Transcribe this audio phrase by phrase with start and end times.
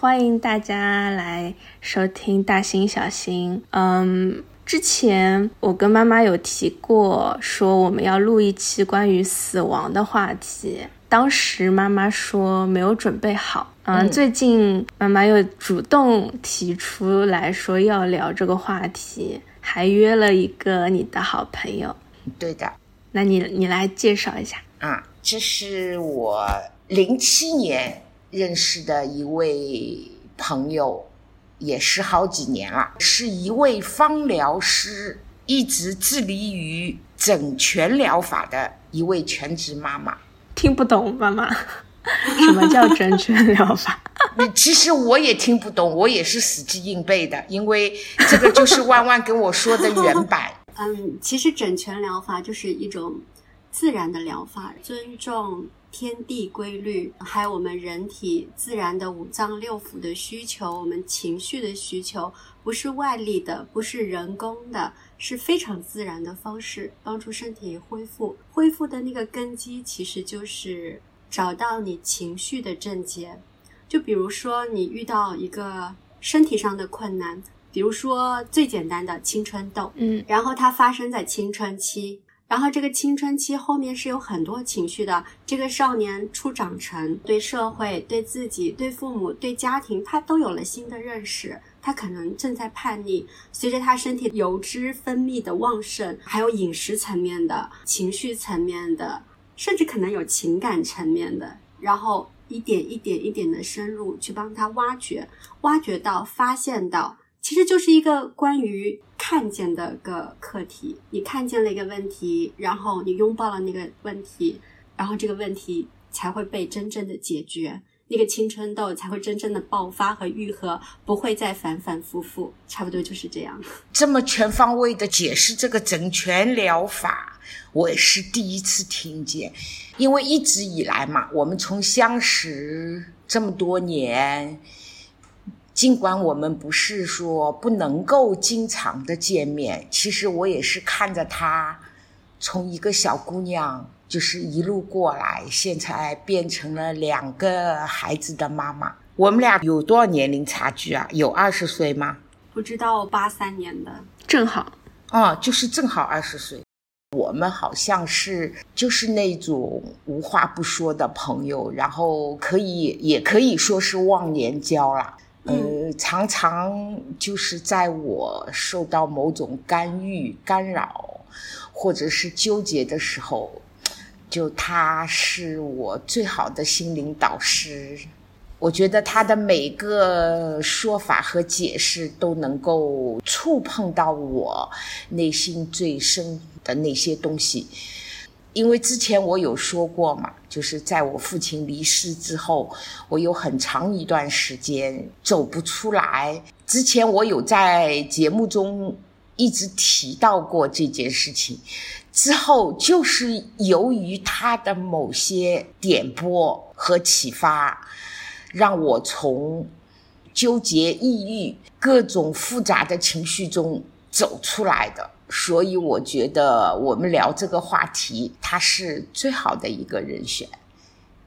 [0.00, 3.56] 欢迎大家来收听《大星小星》。
[3.70, 10.86] 嗯，之前我跟妈妈有提过，说我们要录一期关于死亡的话题。
[11.08, 13.74] 当时妈妈说没有准备好。
[13.86, 21.96] 嗯，最近妈妈又主动提出来说要聊这个话题，还约了一个你的好朋友。
[22.38, 22.72] 对的，
[23.10, 25.02] 那你你来介绍一下啊？
[25.20, 26.46] 这是我
[26.86, 28.02] 零七年。
[28.30, 31.06] 认识的一位朋友，
[31.58, 40.18] 也是好几年了，是一位芳疗师，一直致力于整全疗法的一位全职妈妈。
[40.54, 41.48] 听不懂妈妈，
[42.38, 44.00] 什么叫整全疗法？
[44.54, 47.92] 其实我也听不懂，我也是死记硬背的，因为
[48.28, 50.52] 这个就是万万跟我说的原版。
[50.76, 53.20] 嗯，其实整全疗法就是一种
[53.72, 55.66] 自然的疗法，尊重。
[55.90, 68.36] 天地规律，还有我们人体自然的五脏六腑的需求，我们情绪的需求，不是外力的，不是人工的，是非常自然的方式，帮助身体恢复。
[68.50, 73.40] 恢复的那个根基，其实就是找到你情绪的症结。
[73.88, 82.20] 就比如说，你遇到一个身体上的困难，比如说最简单的青春痘，嗯，然后它发生在青春期。
[82.48, 85.22] 然后这个青春期后面是有很多情绪的。
[85.44, 91.60] 这个少年初长成，对社会、对自己、对父母、对家庭，他都有了新的认识。
[91.82, 93.26] 他可能正在叛逆。
[93.52, 99.22] 随着他身体油脂分泌的旺盛，还有饮食层面的、情绪层面的，
[99.54, 105.28] 甚至可能有情感层面的，然后一点一点一点的深入去帮他挖掘，
[105.60, 107.18] 挖掘到、发现到。
[107.48, 110.98] 其实就是一个关于看见的个课题。
[111.08, 114.60] 你看见了一个问题，然后你拥抱了那个问题，
[114.98, 122.52] 然后这个问题才会被真正的解决，那个青春痘才会真正的爆发和愈合，不会再反反复复。
[122.68, 123.58] 差不多就是这样。
[123.94, 127.40] 这么全方位的解释这个整全疗法，
[127.72, 129.50] 我也是第一次听见。
[129.96, 134.60] 因为一直以来嘛，我们从相识这么多年。
[135.78, 141.78] 尽管我们不是说不能够经常的见面，其实我也是看着她
[142.40, 148.92] 从一个小姑娘，就是一路过来，现在变成了两个孩子的妈妈。
[149.14, 151.06] 我们俩有多少年龄差距啊？
[151.12, 152.16] 有二十岁吗？
[152.52, 154.72] 不知道，八三年的，正好。
[155.10, 156.60] 啊，就是正好二十岁。
[157.16, 165.14] 我们好像是就是那种无话不说的朋友，然后可以也可以说是忘年交了。
[165.48, 171.22] 呃，常常就是在我受到某种干预、干扰，
[171.72, 173.50] 或者是纠结的时候，
[174.28, 177.98] 就他是我最好的心灵导师。
[178.58, 184.68] 我觉得他的每个说法和解释都能够触碰到我
[185.10, 187.68] 内心最深的那些东西。
[188.54, 192.74] 因为之前我有说过嘛，就是在我父亲离世之后，
[193.08, 196.42] 我有很长一段时间走不出来。
[196.66, 198.96] 之前我有在节目中
[199.36, 201.60] 一直提到过这件事情，
[202.12, 207.86] 之后就是由于他的某些点拨和启发，
[208.52, 209.68] 让我从
[210.34, 215.10] 纠结、抑郁、各种复杂的情绪中走出来的。
[215.30, 220.48] 所以我觉得我们聊这个话题，他是最好的一个人选。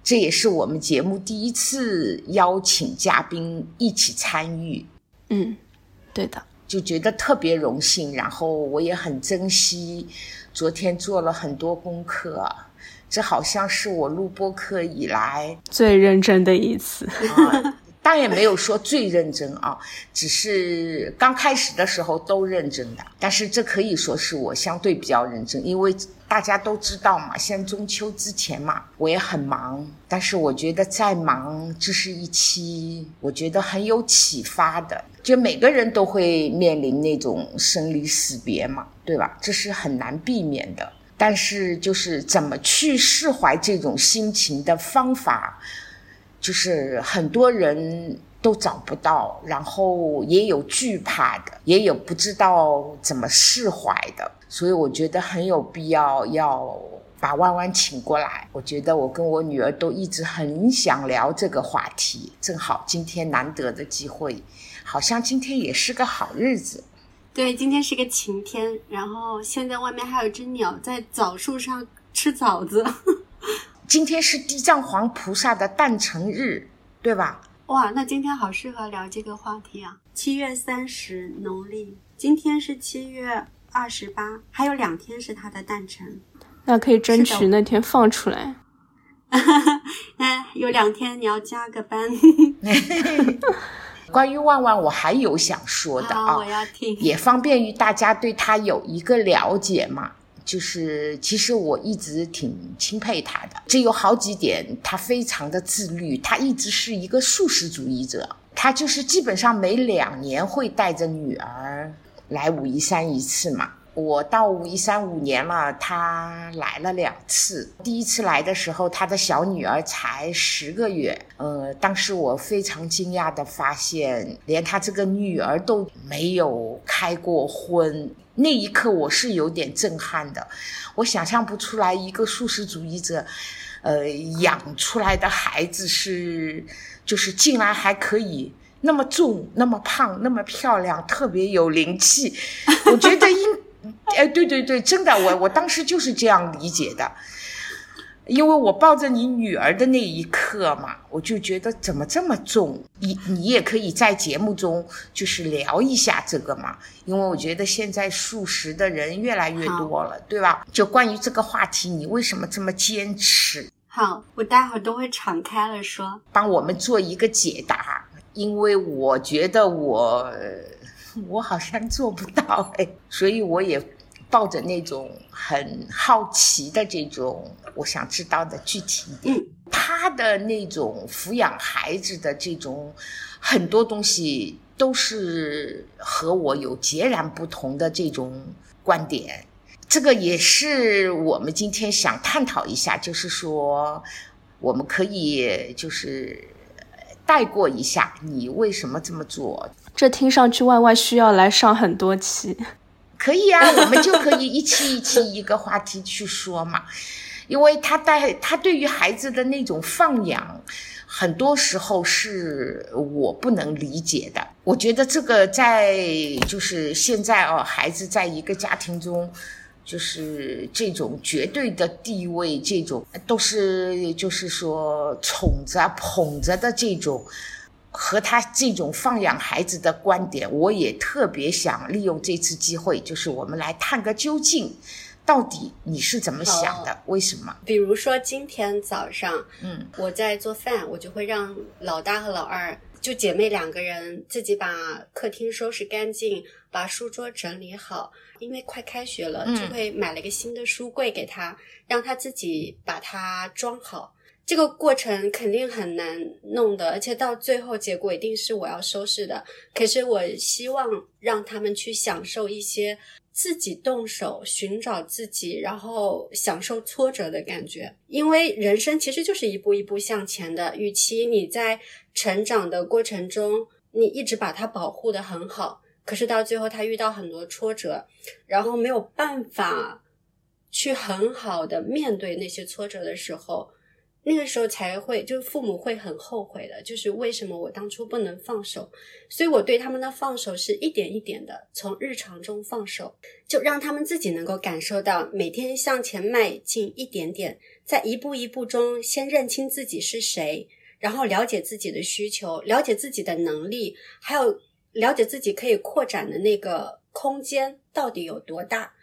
[0.03, 4.85] 这也是我们节目第一次邀请嘉宾一起参与。
[5.29, 5.55] 嗯，
[6.13, 8.15] 对的，就觉得特别荣幸。
[8.15, 10.07] 然后我也很珍惜，
[10.51, 12.49] 昨天做了很多功课。
[13.07, 17.05] 这好像是我录播课以来最认真的一次。
[18.03, 19.77] 当然也没有说最认真啊，
[20.11, 23.03] 只是刚开始的时候都认真的。
[23.19, 25.95] 但是这可以说是我相对比较认真，因为
[26.27, 29.85] 大家都知道嘛，现在中秋之前嘛，我也很忙。
[30.07, 35.03] 但是我觉得再忙，这是一期我觉得很有启发的。
[35.21, 39.37] 就每个人都会面临那种生离死别嘛，对吧？
[39.39, 40.91] 这是很难避免的。
[41.15, 45.61] 但是就是怎么去释怀这种心情的方法。
[46.41, 56.75] 就是很多人都找不到，然后也有惧怕的，也有不知道怎么释怀的，所以我觉得很有必要要
[57.19, 58.47] 把弯弯请过来。
[58.51, 64.43] 我觉得我跟我女儿都一直很想聊这个话题，正好今天难得的机会，
[64.83, 66.83] 好像今天也是个好日子。
[67.33, 72.83] 对，今天是个晴天，然后现在外面还有只鸟在枣树上吃枣子。
[73.91, 76.69] 今天是地藏王菩萨的诞辰日，
[77.01, 77.41] 对吧？
[77.65, 79.97] 哇，那今天好适合聊这个话题啊！
[80.13, 86.21] 七月三十农历，今天是七月二十八，还有两天是他的诞辰，
[86.63, 88.55] 那可以争取那天放出来。
[89.29, 89.81] 哈哈
[90.15, 92.09] 哎，有两天你要加个班。
[94.09, 100.13] 关于万万，我还有想说的啊，我要听，也方便于大家对他有一个了解嘛。
[100.43, 111.93] 就是其实我一直挺钦佩他的，这有好几点，他非常的自律，他一直是一个素食主义者，他就是基本上每两年会带着女儿
[112.29, 113.73] 来武夷山一次嘛。
[113.93, 117.73] 我到五一三五年了，他来了两次。
[117.83, 121.17] 第一次来的时候，他的小女儿才十个月。
[121.35, 128.09] 呃，当时我非常惊讶的发现，连他这个女儿都没有开过荤。
[128.35, 130.47] 那一刻，我是有点震撼的。
[130.95, 133.25] 我想象不出来，一个素食主义者，
[133.81, 134.07] 呃，
[134.39, 136.65] 养出来的孩子是，
[137.05, 142.33] 就是竟然还可以那么重、那么胖、那么漂亮，特别有灵气。
[142.85, 143.60] 我觉得应。
[144.17, 147.11] 哎，对对对，真的，我我当时就是这样理解的，
[148.25, 152.81] 因为我抱着你女儿的那一刻嘛，我就觉得怎么这么重？
[152.99, 160.65] 你你也可以在节目中就是聊一下这个嘛，因为我觉得现在素食的人越来越多了，对吧？
[160.71, 163.69] 就关于这个话题，你为什么这么坚持？
[163.87, 170.31] 好，我待会儿都会敞开了说，帮我们做一个解答，因为我觉得我。
[171.27, 173.81] 我好像做不到哎，所以我也
[174.29, 182.93] 抱着那种很好奇的这种，我想知道的具体一点，他的那种抚养孩子的这种
[183.39, 188.41] 很多东西都是和我有截然不同的这种
[188.83, 189.45] 观点，
[189.89, 194.01] 这个也是我们今天想探讨一下，就是说
[194.59, 196.47] 我们可以就是
[197.25, 199.69] 带过一下你为什么这么做。
[199.95, 202.57] 这听上去万万需要来上很多期，
[203.17, 206.83] 可以啊， 我们就可以一期一期一个话题去说嘛，
[207.47, 210.59] 因为他带他对于孩子的那种放养，
[211.05, 214.41] 很多时候是我不能理解的。
[214.63, 215.95] 我觉得这个在
[216.47, 219.31] 就是现在哦，孩子在一个家庭中，
[219.85, 227.23] 就是这种绝对的地位，这种都是就是说宠着捧着的这种。
[227.91, 234.73] 和他这种放养孩子的观点，我也特别想利用这次机会，就是我们来探个究竟，
[235.25, 237.03] 到底你是怎么想的？
[237.07, 237.55] 为什么？
[237.65, 244.73] 比如说今天早上，嗯，我在做饭，我就会让老大和老二，就姐妹两个人自己把
[245.13, 246.41] 客厅收拾干净，
[246.71, 254.13] 把书桌整理好，因为快开学了，就会买了一个新的书柜给他，让他自己把它装好。
[254.45, 259.45] 这个过程肯定很难弄的，而且到最后结果一定是我要收拾的。
[259.73, 260.85] 可是我希望
[261.19, 262.97] 让他们去享受一些
[263.31, 267.95] 自己动手寻找自己，然后享受挫折的感觉。
[268.07, 270.75] 因为人生其实就是一步一步向前的。
[270.75, 271.79] 与其你在
[272.13, 278.05] 成长的过程中，你一直把它保护的很好，可是到最后他遇到很多挫折，
[278.47, 280.03] 然后没有办法
[280.69, 283.71] 去很好的面对那些挫折的时候。
[284.23, 288.91] 那个时候才会，就是父母会很后悔的，就是为什么我当初不能放手？
[289.27, 293.15] 所以我对他们的放手是一点一点的，从日常中放手，
[293.47, 300.67] 就让他们自己能够感受到每天向前迈进一点点，在一步一步中先认清自己是谁，
[300.99, 304.59] 然后了解自己的需求，了解自己的能力，还有
[304.91, 308.93] 了解自己可以扩展的那个空间到底有多大。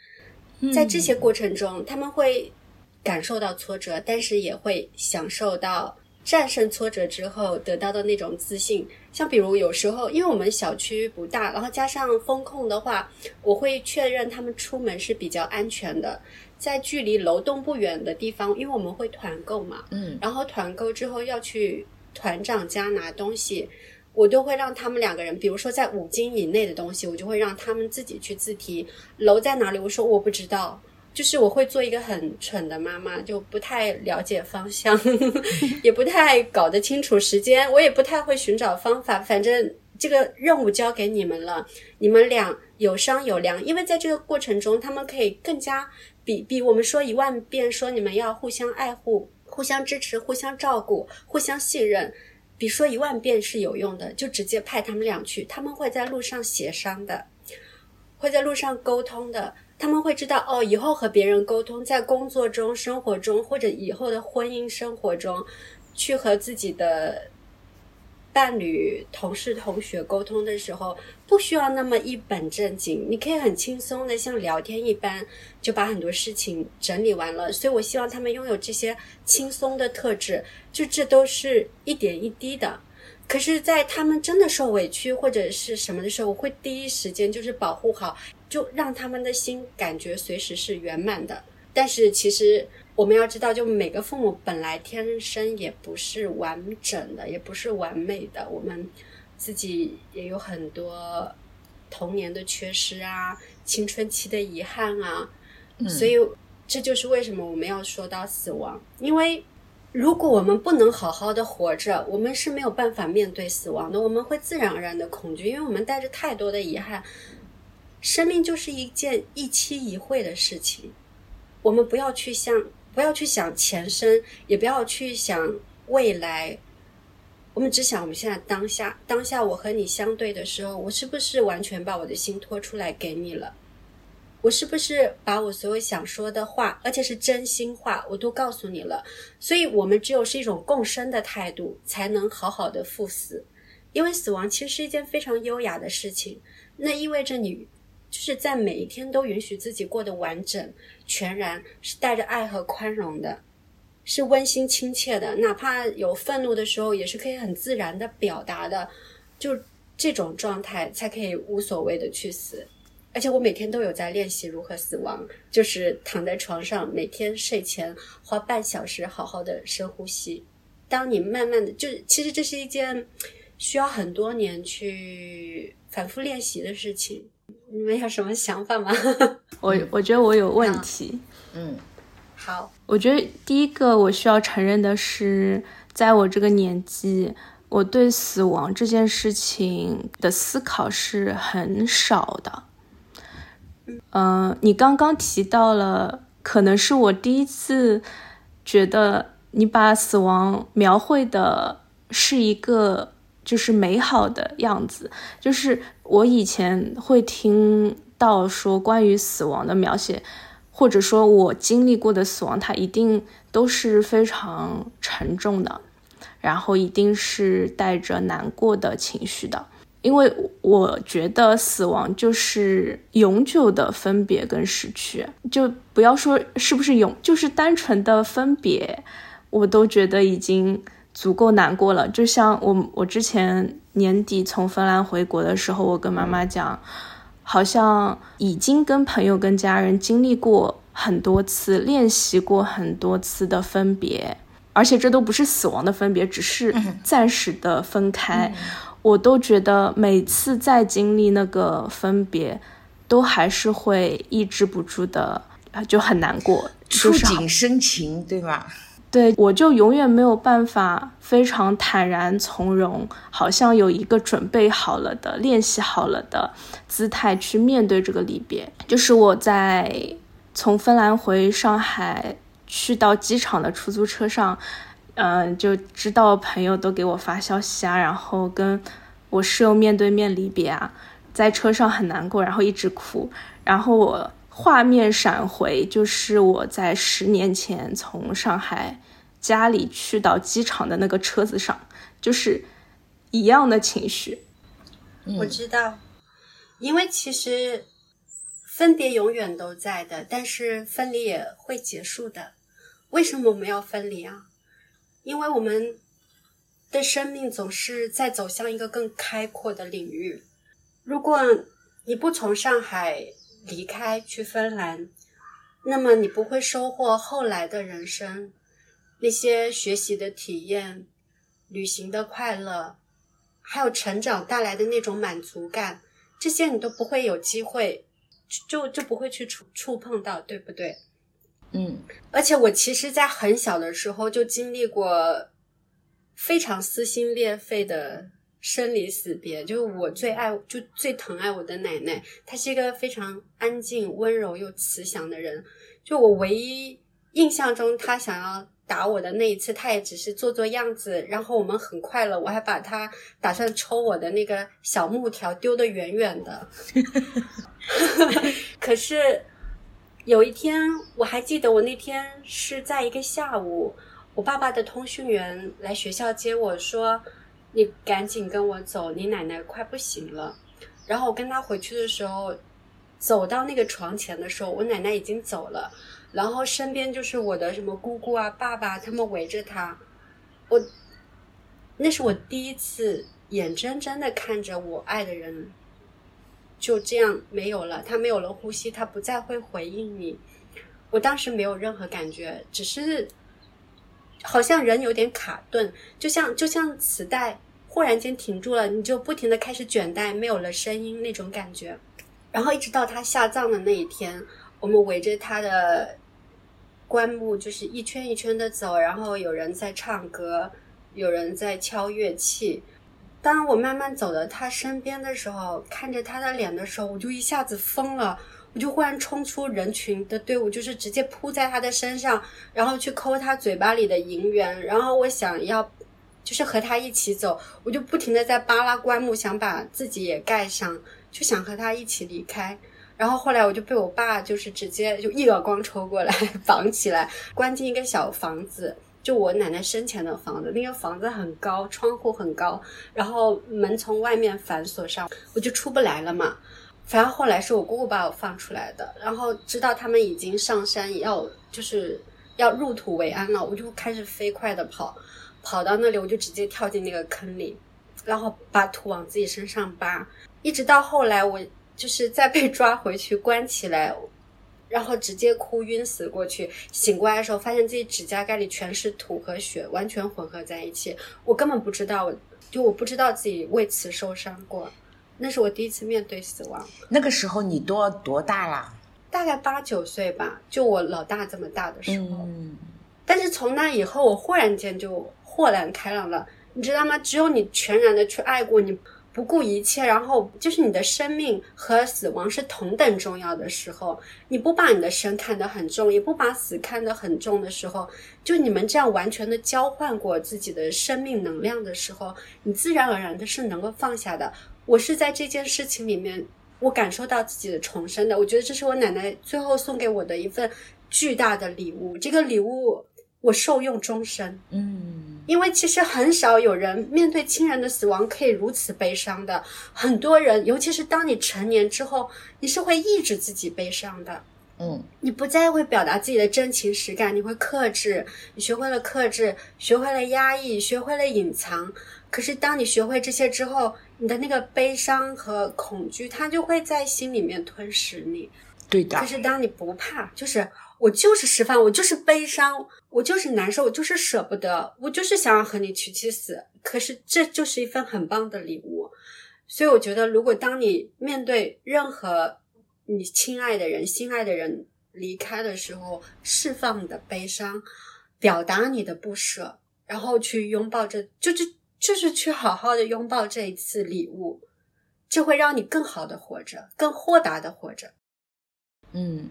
[0.72, 2.52] 在这些过程中，他们会。
[3.02, 8.86] 感受到挫折，但是也会享受到战胜挫折之后得到的那种自信。
[9.12, 13.10] 像比如有时候，因为我们小区不大，然后加上风控的话，
[13.42, 16.20] 我会确认他们出门是比较安全的，
[16.58, 23.68] 在距离楼栋不远的地方，因为我们会团购嘛，嗯，然后团购之后要去团长家拿东西，
[24.12, 28.86] 我都会让他们两个人，比如说在五斤以内的东西，我就会让他们自己去自提。
[29.16, 29.78] 楼在哪里？
[29.78, 30.80] 我说我不知道。
[31.18, 34.96] 就是我会做一个很蠢的妈妈，就不太了解方向，
[35.82, 39.18] 也不太搞得清楚时间，我也不太会寻找方法。
[39.18, 41.66] 反正这个任务交给你们了，
[41.98, 43.60] 你们俩有商有量。
[43.64, 45.90] 因为在这个过程中，他们可以更加
[46.22, 52.14] 比比我们说一万遍说你们要互相爱护、互相支持、互相照顾、互相信任，
[52.56, 54.12] 比说一万遍是有用的。
[54.12, 57.26] 就直接派他们俩去，他们会在路上协商的，
[58.16, 59.52] 会在路上沟通的。
[59.78, 65.44] 他们会知道哦，以后和别人沟通，在工作中、生活中，或者以后的婚姻生活中，
[65.94, 67.30] 去和自己的
[68.32, 75.24] 伴侣、同事、同学沟通的时候，不需要那么一本正经，你可以很轻松的像聊天一般，
[75.62, 77.52] 就把很多事情整理完了。
[77.52, 82.80] 所以我希望他们拥有这些轻松的特质，就这都是一点一滴的。
[83.28, 88.16] 可是，在他们真的受委屈或者是什么的时候，我会第一时间就是保护好，
[88.48, 91.42] 就让他们的心感觉随时是圆满的。
[91.72, 98.48] 但是，其实我们要知道，就每个父母本来天生也不是完整的，也不是完美的。
[98.48, 98.88] 我们
[99.36, 101.30] 自己也有很多
[101.90, 105.30] 童年的缺失啊，青春期的遗憾啊。
[105.88, 106.14] 所以，
[106.66, 109.44] 这就是为什么我们要说到死亡，因为。
[109.90, 113.98] 如果我们不能好好的活着，我们是没有办法面对死亡的。
[113.98, 117.02] 我们会自然而然的恐惧，因为我们带着太多的遗憾。
[118.00, 120.92] 生命就是一件一期一会的事情，
[121.62, 122.54] 我们不要去想，
[122.94, 125.54] 不要去想前生，也不要去想
[125.88, 126.58] 未来。
[127.54, 133.52] 我们只想我们现在当下，当下我和你相对的时候，我是不是完全把我的心托出来给你了？
[134.40, 139.02] 我是不是把我所有想说的话，而且是真心话，我都告诉你了？
[139.40, 143.44] 所以，我们只有是一种共生的态度，才能好好的赴死。
[143.92, 146.40] 因为死亡其实是一件非常优雅的事情，
[146.76, 147.66] 那意味着你
[148.10, 150.72] 就是在每一天都允许自己过得完整、
[151.06, 153.38] 全然，是带着爱和宽容的，
[154.04, 155.36] 是温馨亲切的。
[155.36, 158.88] 哪怕有愤怒的时候，也是可以很自然的表达的。
[159.38, 159.56] 就
[159.96, 162.66] 这种状态，才可以无所谓的去死。
[163.14, 170.44] 而且我每天都有在练习如何死亡，就是躺在床上，每天睡前花半小时好好的深呼吸。
[170.88, 173.06] 当你慢慢的，就其实这是一件
[173.58, 177.28] 需要很多年去反复练习的事情。
[177.70, 178.90] 你们有什么想法吗？
[179.60, 181.20] 我我觉得我有问题。
[181.54, 181.76] 嗯，
[182.36, 182.70] 好。
[182.86, 187.34] 我觉得第一个我需要承认的是，在我这个年纪，
[187.68, 192.62] 我对死亡这件事情的思考是很少的。
[194.10, 198.00] 嗯，你刚刚提到了，可能是我第一次
[198.64, 203.12] 觉得你把死亡描绘的是一个
[203.48, 205.10] 就是美好的样子。
[205.40, 210.22] 就是我以前会听到说关于死亡的描写，
[210.70, 215.80] 或者说我经历过的死亡，它一定都是非常沉重的，
[216.42, 219.64] 然后一定是带着难过的情绪的。
[220.02, 229.02] 因为我觉得死亡就是永久的分别跟失去，就不要说是不是永，就是单纯的分别，
[229.50, 230.82] 我都觉得已经
[231.20, 232.08] 足够难过了。
[232.08, 236.78] 就像我，我之前年底从芬兰回国的时候，我跟妈妈讲，
[237.42, 244.36] 好像已经跟朋友、跟家人经历过很多次，练习过很多次的分别，
[244.72, 246.72] 而且这都不是死亡的分别，只是
[247.02, 248.54] 暂时的分开。
[249.02, 252.60] 我都觉得每次再经历那个分别，
[253.08, 255.42] 都还是会抑制不住的，
[255.88, 258.68] 就很难过，触景生情，对吧？
[259.10, 266.50] 对，我就永远没有办法非常坦然从容，好像有一个准备好了的、练习好了的
[266.86, 268.70] 姿态去面对这个离别。
[268.86, 270.14] 就是我在
[270.54, 272.36] 从芬兰回上海
[272.66, 274.58] 去到机场的出租车上。
[275.20, 278.80] 嗯，就知道朋友都给我发消息啊，然后跟
[279.30, 280.92] 我室友面对面离别啊，
[281.34, 283.28] 在车上很难过，然后一直哭，
[283.64, 289.00] 然后我画面闪回，就是我在十年前从上海
[289.40, 291.86] 家里去到机场的那个车子上，
[292.20, 292.64] 就是
[293.30, 294.42] 一样的情绪。
[295.38, 296.00] 我知道，
[296.80, 297.84] 因为其实
[298.66, 302.54] 分别永远都在的，但是分离也会结束的。
[303.10, 304.46] 为什么我们要分离啊？
[305.22, 305.94] 因为我们
[306.90, 310.42] 的生命总是在走向一个更开阔的领域。
[311.04, 311.38] 如果
[312.06, 313.24] 你不从上海
[313.68, 315.08] 离开去芬兰，
[315.84, 318.52] 那么你不会收获后来的人生，
[319.20, 321.06] 那些学习的体验、
[321.68, 322.96] 旅行的快乐，
[323.60, 326.00] 还有成长带来的那种满足感，
[326.40, 328.06] 这些你都不会有机会，
[328.68, 330.96] 就就不会去触触碰到，对不对？
[331.72, 335.48] 嗯，而且我其实，在很小的时候就经历过
[336.34, 339.64] 非常撕心裂肺的生离死别。
[339.64, 345.64] 就是我最爱、就最疼爱我的奶奶，她是一个非常安静、温柔又慈祥的人。
[346.04, 346.98] 就我唯一
[347.32, 352.38] 印象中，她想要打我的那一次，她也只是做做样子，然后我们很快乐。
[352.38, 353.10] 我还把她
[353.40, 356.68] 打算抽我的那个小木条丢得远远的。
[358.80, 359.40] 可是。
[360.24, 360.78] 有一天，
[361.16, 363.94] 我还记得，我那天是在一个下午，
[364.34, 367.18] 我爸爸的通讯员来学校接我说，
[367.72, 370.56] 你赶紧跟我走，你奶奶快不行了。”
[371.06, 372.54] 然后我跟他回去的时候，
[373.18, 375.90] 走到那个床前的时候，我奶奶已经走了，
[376.32, 379.98] 然后身边就是我的什么姑姑啊、爸爸，他们围着他。
[380.68, 380.80] 我
[381.96, 385.72] 那是我第一次眼睁睁的看着我爱的人
[386.78, 390.38] 就这样没有了，他没有了呼吸，他不再会回应你。
[391.10, 393.26] 我当时没有任何感觉，只是
[394.50, 397.60] 好像人有点卡顿，就像就像磁带。
[397.86, 401.98] 忽然间停住了，你就不停的开始卷带，没有了声音那种感觉。
[402.50, 404.42] 然后一直到他下葬的那一天，
[404.80, 406.16] 我们围着他的
[407.06, 410.70] 棺木就是一圈一圈的走，然后有人在唱歌，
[411.12, 412.82] 有人在敲乐器。
[413.42, 418.38] 当我慢慢走到他身边的时候，看着他的脸的时候，我就一下子疯了，
[418.78, 422.40] 我就忽然冲出人群的队伍，就是直接扑在他的身上，
[422.72, 425.90] 然后去抠他嘴巴里的银元，然后我想要。
[426.44, 430.98] 就是和他一起走，我就不停的在扒拉棺木，想把自己也盖上，
[431.30, 432.78] 就想和他一起离开。
[433.18, 436.32] 然后后来我就被我爸就是直接就一耳光抽过来，
[436.64, 440.72] 绑起来，关进一个小房子，就我奶奶生前的房子。
[440.72, 442.80] 那个房子很高，窗户很高，
[443.12, 446.56] 然后门从外面反锁上，我就出不来了嘛。
[447.08, 452.20] 反正后来是我姑姑把我放出来的，然后知道他们已经上山要就是
[452.56, 455.16] 要入土为安了，我就开始飞快的跑。
[455.60, 457.76] 跑到那里，我就直接跳进那个坑里，
[458.24, 460.26] 然后把土往自己身上扒，
[460.62, 461.60] 一直到后来，我
[461.96, 464.14] 就是再被抓回去关起来，
[464.88, 466.70] 然后直接哭晕死过去。
[466.92, 471.14] 醒过来的时候，发现自己指甲盖里全是土和血，完全混合在一起。
[471.44, 472.32] 我根本不知道，
[472.70, 474.90] 就我不知道自己为此受伤过。
[475.38, 476.86] 那是我第一次面对死亡。
[477.08, 478.92] 那个时候你多多大啦？
[479.30, 482.26] 大概八九岁吧，就我老大这么大的时候。
[482.44, 482.76] 嗯。
[483.24, 485.28] 但是从那以后，我忽然间就。
[485.50, 487.18] 豁然开朗了，你知道吗？
[487.18, 488.96] 只有你全然的去爱过，你
[489.32, 498.08] 不顾一切，然后就是你的生命和死亡是同等重要的时候，你不把你的生看得很重，也不把死看得很重的时候，
[498.44, 504.52] 就你们这样完全的交换过自己的生命能量的时候，你自然而然的是能够放下的。
[504.88, 506.42] 我是在这件事情里面，
[506.80, 508.38] 我感受到自己的重生的。
[508.38, 510.70] 我觉得这是我奶奶最后送给我的一份
[511.10, 513.04] 巨大的礼物，这个礼物
[513.42, 514.58] 我受用终身。
[514.70, 515.42] 嗯。
[515.46, 524.42] 因为其实很少有人面对亲人的死亡可以如此悲伤的，很多人，尤其是当你成年之后，你是会抑制自己悲伤的，
[524.78, 528.24] 嗯，你不再会表达自己的真情实感，你会克制，
[528.54, 531.92] 你学会了克制，学会了压抑，学会了隐藏。
[532.30, 538.50] 可是当你学会这些之后，你的那个悲伤和恐惧，它就会在心里面吞噬你。
[538.88, 539.18] 对的。
[539.18, 540.68] 可是当你不怕，就是。
[541.00, 546.64] 我就是释放，我就是悲伤，我就是难受，我就是舍不得，我就是想要和你娶妻死。
[546.82, 549.08] 可是这就是一份很棒的礼物，
[549.68, 552.58] 所以我觉得，如果当你面对任何
[553.06, 557.80] 你亲爱的人、心爱的人离开的时候，释放你的悲伤，
[558.40, 564.60] 表达你的不舍，然后去拥抱这，就是就是去好好的拥抱这一次礼物，
[565.28, 568.12] 就会让你更好的活着，更豁达的活着。
[569.12, 569.48] 嗯。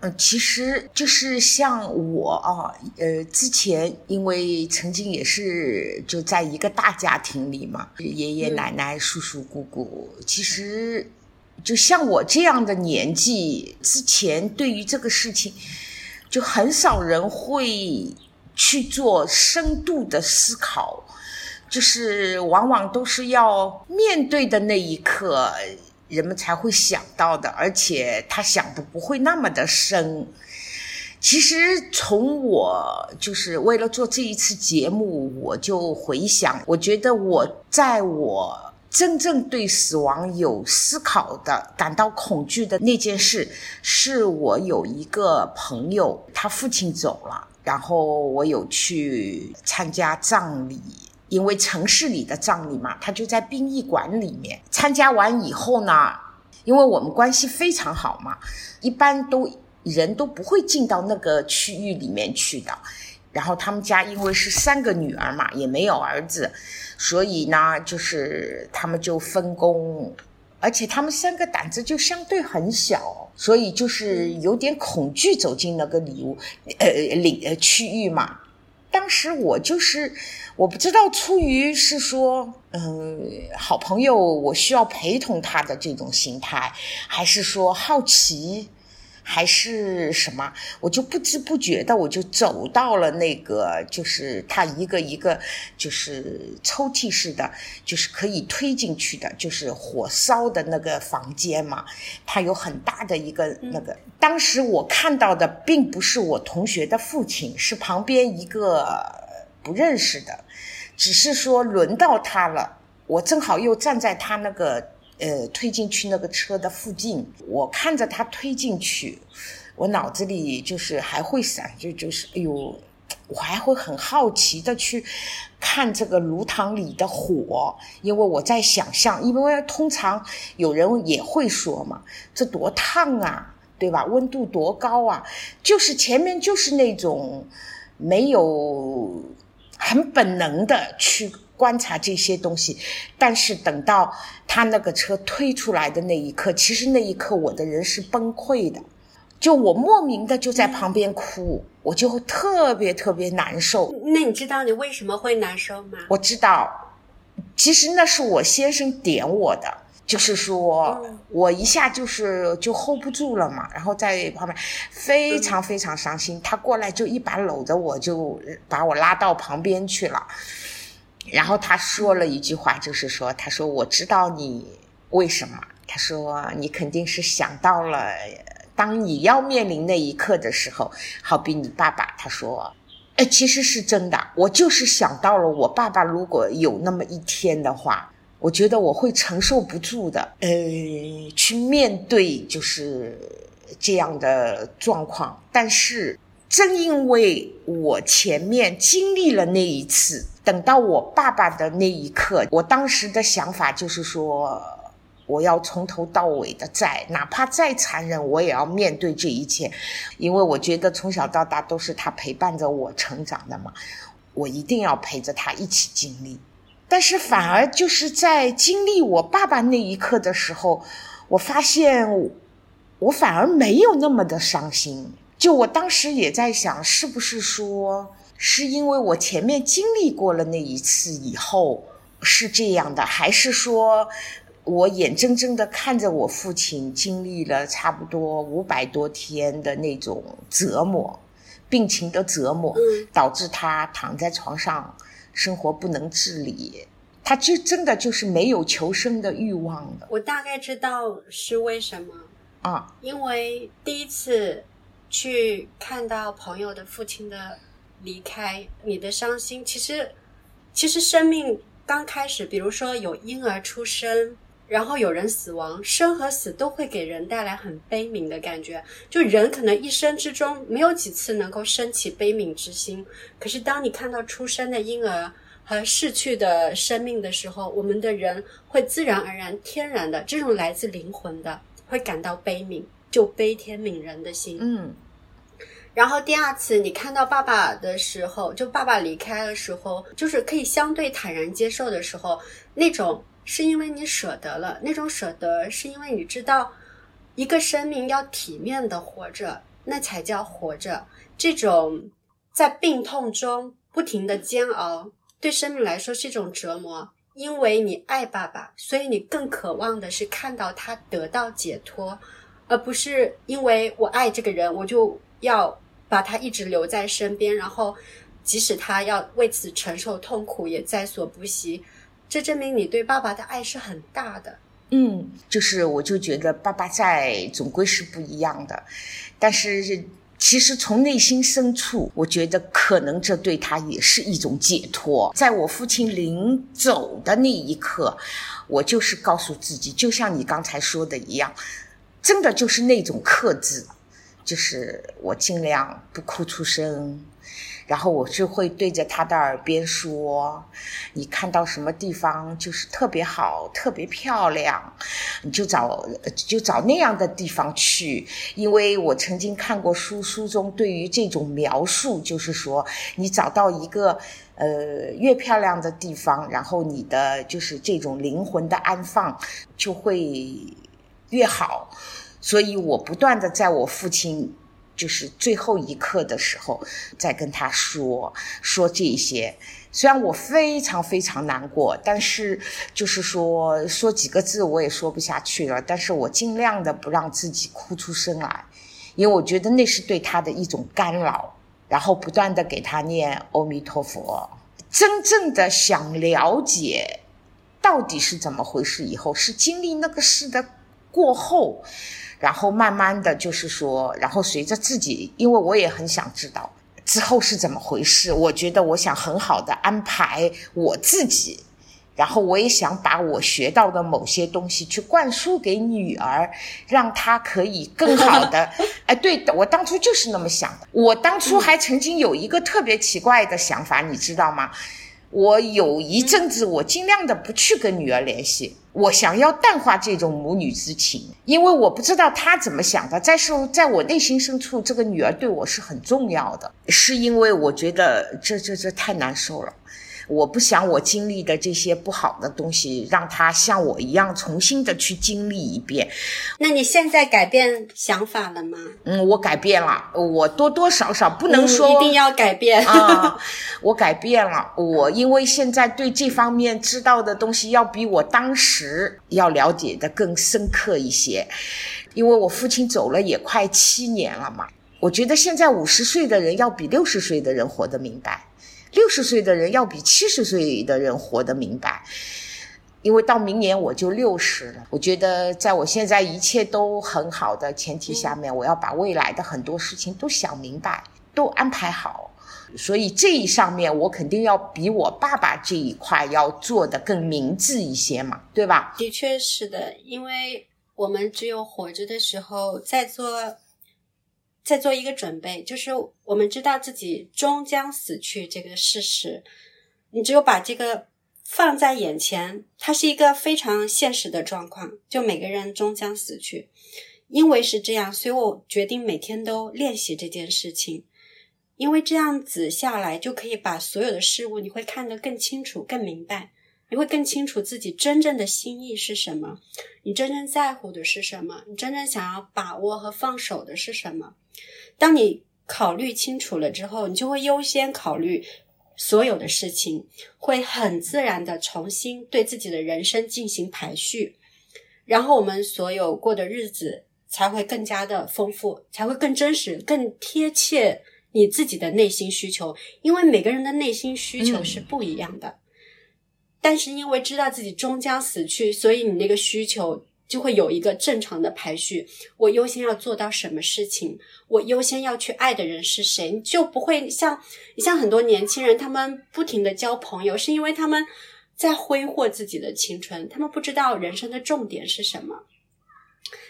[0.00, 11.08] 呃，其实就是像我啊，呃，之前因为曾经也是就在一个大家庭里嘛，爷爷奶奶、叔叔姑姑，其实
[11.62, 15.54] 就像我这样的年纪，之前对于这个事情，
[16.28, 18.12] 就很少人会
[18.56, 21.04] 去做深度的思考，
[21.72, 25.50] 就是往往都是要面对的那一刻。
[26.08, 30.26] 人们才会想到的，而且他想的不会那么的深。
[31.18, 31.56] 其实
[31.90, 38.54] 从我就是为了做这一次节目，我就回想，我觉得我在我
[38.90, 50.78] 真正对死亡有思考的、感到恐惧的那件事，是我有一个朋友，他父亲走了，然后我有去参加葬礼。
[51.32, 56.12] 因为城市里的葬礼嘛，他就在殡仪馆里面参加完以后呢，
[56.64, 58.36] 因为我们关系非常好嘛，
[58.82, 59.50] 一般都
[59.82, 62.70] 人都不会进到那个区域里面去的。
[63.32, 66.52] 然后他们家因为是三个女儿嘛，也没有儿子，
[66.98, 70.14] 所以呢，就是他们就分工，
[70.60, 76.36] 而且他们三个胆子就相对很小，所以就是有点恐惧走进那个礼物
[76.78, 78.40] 呃领呃区域嘛。
[78.90, 80.12] 当时我就是。
[80.56, 83.20] 我不知道出于是说，嗯，
[83.56, 86.72] 好朋友，我需要陪同他的这种心态，
[87.08, 88.68] 还是说好奇，
[89.22, 95.40] 还是什么，我就不知不觉的我就走到了那个，就是他一个一个
[95.78, 97.50] 就是抽屉式的，
[97.84, 101.84] 就是可以推进去的，就是火烧的那个房间嘛。
[102.26, 109.31] 他有很大的一个那个，当时我看到的并不是我同学的父亲，是旁边一个
[109.62, 110.44] 不认识的，
[110.96, 114.88] 只是说轮到他了，我正好又站在他那个。
[115.18, 119.20] 呃，推进去那个车的附近，我看着他推进去，
[119.76, 122.76] 我脑子里就是还会闪，就就是哎呦，
[123.28, 125.04] 我还会很好奇的去
[125.60, 130.24] 看这个炉膛里的火，因为我在想象，因为通常
[130.56, 132.02] 有人也会说嘛，
[132.34, 134.04] 这多烫啊，对吧？
[134.06, 135.22] 温度多高啊？
[135.62, 137.46] 就是前面就是那种
[137.96, 139.22] 没有
[139.84, 141.32] 很本能的去。
[141.54, 142.76] 观察这些东西，
[143.16, 144.12] 但是等到
[144.48, 148.80] 他那个车推出来的那一刻，其实那一刻我的人是崩溃的，
[149.38, 153.94] 就我莫名的就在旁边哭，我就特别特别难受。
[154.06, 155.98] 那你知道你为什么会难受吗？
[156.08, 156.96] 我知道，
[157.54, 159.72] 其实那是我先生点我的，
[160.12, 164.54] 就是说我一下就是就 hold 不住了嘛，然后在旁边
[164.90, 170.26] 非常非常伤心，他过来就一把搂着我，就把我拉到旁边去了。
[171.30, 175.58] 然后他说了一句话，就是说：“他说我知道你为什么。
[175.86, 178.12] 他说你肯定是想到了，
[178.76, 182.14] 当你要面临那一刻的时候，好比你爸爸。
[182.18, 182.70] 他说，
[183.16, 184.26] 哎，其实是真的。
[184.34, 188.11] 我就是想到了，我爸爸如果有那么一天的话，
[188.42, 190.20] 我觉得我会承受不住的。
[190.40, 190.50] 呃，
[191.34, 193.18] 去面对就是
[193.78, 195.42] 这样的状况。
[195.50, 204.60] 但是正因为我前面经历了那一次。”等到我爸爸的那一刻，我当时的想法就是说，
[205.24, 209.70] 我要从头到尾的在，哪怕再残忍，我也要面对这一切，
[210.18, 213.72] 因为我觉得从小到大都是他陪伴着我成长的嘛，
[214.34, 216.36] 我一定要陪着他一起经历。
[216.88, 220.82] 但是反而就是在经历我爸爸那一刻的时候，
[221.28, 222.30] 我发现
[222.98, 225.12] 我反而没有那么的伤心。
[225.38, 228.14] 就我当时也在想，是不是说？
[228.44, 231.84] 是因为我前面经历过了那一次以后
[232.20, 234.08] 是这样的，还是说
[234.64, 241.20] 我眼睁睁的看着我父亲经历了差不多五百多天的那种折磨，
[241.68, 242.74] 病情的折磨，
[243.12, 244.92] 导致他躺在床上
[245.32, 246.86] 生活不能自理，
[247.24, 250.06] 他就真的就是没有求生的欲望的。
[250.10, 252.14] 我大概知道是为什么
[252.62, 254.64] 啊，因为第一次
[255.10, 257.58] 去看到朋友的父亲的。
[258.04, 260.10] 离开你的伤心，其实，
[260.74, 264.36] 其实生命刚开始，比如说有婴儿出生，
[264.72, 268.82] 然后有人死亡，生和死都会给人带来很悲悯的感觉。
[269.10, 273.04] 就人可能一生之中没有几次能够升起悲悯之心，
[273.38, 275.30] 可是当你看到出生的婴儿
[275.62, 284.56] 和逝去的生命的时候，我们的人会自然而然、天然的这种来自灵魂的，会感到悲悯，就悲天悯人的心。
[284.58, 284.94] 嗯。
[285.92, 292.40] 然后第二次你看到爸爸的时候，就爸爸离开的时候，就是可以相对坦然接受的时候，
[292.72, 296.72] 那种是因为你舍得了，那种舍得是因为你知道，
[297.34, 301.06] 一个生命要体面的活着，那才叫活着。
[301.36, 302.10] 这种
[302.52, 307.10] 在病痛中不停的煎熬，对生命来说是一种折磨。
[307.34, 312.18] 因为你爱爸爸，所以你更渴望的是看到他得到解脱，
[312.68, 315.78] 而不是因为我爱这个人，我就要。
[316.08, 317.96] 把他一直留在身边，然后
[318.44, 321.82] 即使他要为此承受痛苦，也在所不惜。
[322.32, 324.56] 这证明你对爸爸的爱是很大的。
[324.88, 328.82] 嗯，就是我就觉得爸爸在总归是不一样的，
[329.38, 330.02] 但是
[330.38, 335.30] 其实从内心深处，我觉得可能这对他也是一种解脱。
[335.36, 338.16] 在我父亲临走的那一刻，
[338.66, 341.54] 我就是告诉自己，就像你刚才说的一样，
[342.22, 343.84] 真的就是那种克制。
[344.42, 347.22] 就是我尽量不哭出声，
[347.92, 350.64] 然后我就会对着他的耳边说
[351.12, 354.94] ：“你看到什么地方就是特别好、特别漂亮，
[355.42, 356.02] 你就找
[356.34, 358.26] 就找那样的地方去。”
[358.56, 362.82] 因为我曾经看过书，书中对于这种描述，就是说
[363.16, 364.18] 你找到一个
[364.54, 369.38] 呃越漂亮的地方，然后你的就是这种灵魂的安放
[369.76, 370.56] 就会
[371.28, 371.90] 越好。
[372.40, 374.54] 所以我不断的在我父亲
[374.96, 376.82] 就是最后一刻的时候，
[377.18, 379.56] 在跟他说说这些。
[379.94, 382.58] 虽然我非常非常难过，但是
[382.94, 385.82] 就是说说几个字我也说不下去了。
[385.82, 388.64] 但是我尽量的不让自己哭出声来，
[389.16, 391.54] 因为我觉得那是对他的一种干扰，
[391.90, 394.48] 然后不断的给他念阿弥陀佛，
[394.90, 397.20] 真正的想了解
[397.82, 400.64] 到底是怎么回事，以后是经历那个事的
[401.10, 401.84] 过后，
[402.42, 406.68] 然后慢慢的就是说，然后随着自己，因为我也很想知道
[407.04, 411.62] 之后是怎么回事，我觉得我想很好的安排我自己。
[412.14, 416.50] 然后我也想把我学到的某些东西去灌输给女儿，
[416.86, 418.68] 让她可以更好的。
[419.06, 420.86] 哎，对的，我当初就是那么想的。
[420.92, 424.70] 我当初还曾经有一个特别奇怪的想法，你知道吗？
[425.32, 433.18] 我有一阵子，我尽量的不去跟女儿联系，我想要淡化这种母女之情，因为我不知道她怎么想的。
[433.18, 439.72] 再说，在我内心深处，这个女儿对我是很重要的，是因为我觉得这这这太难受了。
[440.28, 446.08] 我不想我经历的这些不好的东西，让他像我一样重新的去经历一遍。
[446.58, 448.78] 那你现在改变想法了吗？
[449.04, 453.38] 嗯，我改变了，我多多少少不能说一定要改变啊。
[453.80, 461.46] 我改变了，我因为现在对这方面知道的东西要比我当时要了解的更深刻一些。
[462.14, 464.66] 因为我父亲走了也快七年了嘛，
[465.00, 468.44] 我觉得现在五十岁的人要比六十岁的人活得明白。
[468.92, 472.02] 六十岁的人要比七十岁的人活得明白，
[473.00, 474.86] 因为到明年我就六十了。
[474.90, 481.02] 我觉得在我现在一切都很好的前提下面，我要把未来的很多事情都想明白，
[481.34, 482.30] 都安排好。
[482.76, 488.94] 所以这一上面，我肯定要比我爸爸这一块要做的更明智一些嘛，对吧？
[488.98, 493.56] 的确是的，因为我们只有活着的时候在做。
[494.64, 495.90] 再做一个准备，就是
[496.24, 499.42] 我们知道自己终将死去这个事实。
[500.10, 501.08] 你只有把这个
[501.42, 504.92] 放在眼前，它是一个非常现实的状况。
[505.08, 506.68] 就每个人终将死去，
[507.28, 511.04] 因为是这样，所以我决定每天都练习这件事情。
[511.76, 516.52] 因为这样子下来，就可以把所有的事物你会看得更清楚、更明白。
[516.92, 519.58] 你会更清楚自己真正的心意是什么，
[520.02, 524.34] 你真正在乎的是什么，你真正想要把握和放手的是什么。
[524.98, 528.44] 当你考虑清楚了之后，你就会优先考虑
[528.94, 534.36] 所有的事情，会很自然的重新对自己的人生进行排序，
[535.06, 541.00] 然后我们所有过的日子才会更加的丰富，才会更真实、更贴切
[541.30, 542.76] 你自己的内心需求。
[543.00, 545.60] 因为每个人的内心需求是不一样的。
[546.62, 552.06] 但是因为知道自己终将死去，所以你那个需求就会有一个正常的排序。
[552.38, 554.16] 我优先要做到什么事情？
[554.48, 556.30] 我优先要去爱的人是谁？
[556.30, 557.38] 你就不会像
[557.74, 561.04] 你像很多年轻人，他们不停的交朋友，是因为他们
[561.56, 565.44] 在挥霍自己的青春，他们不知道人生的重点是什么。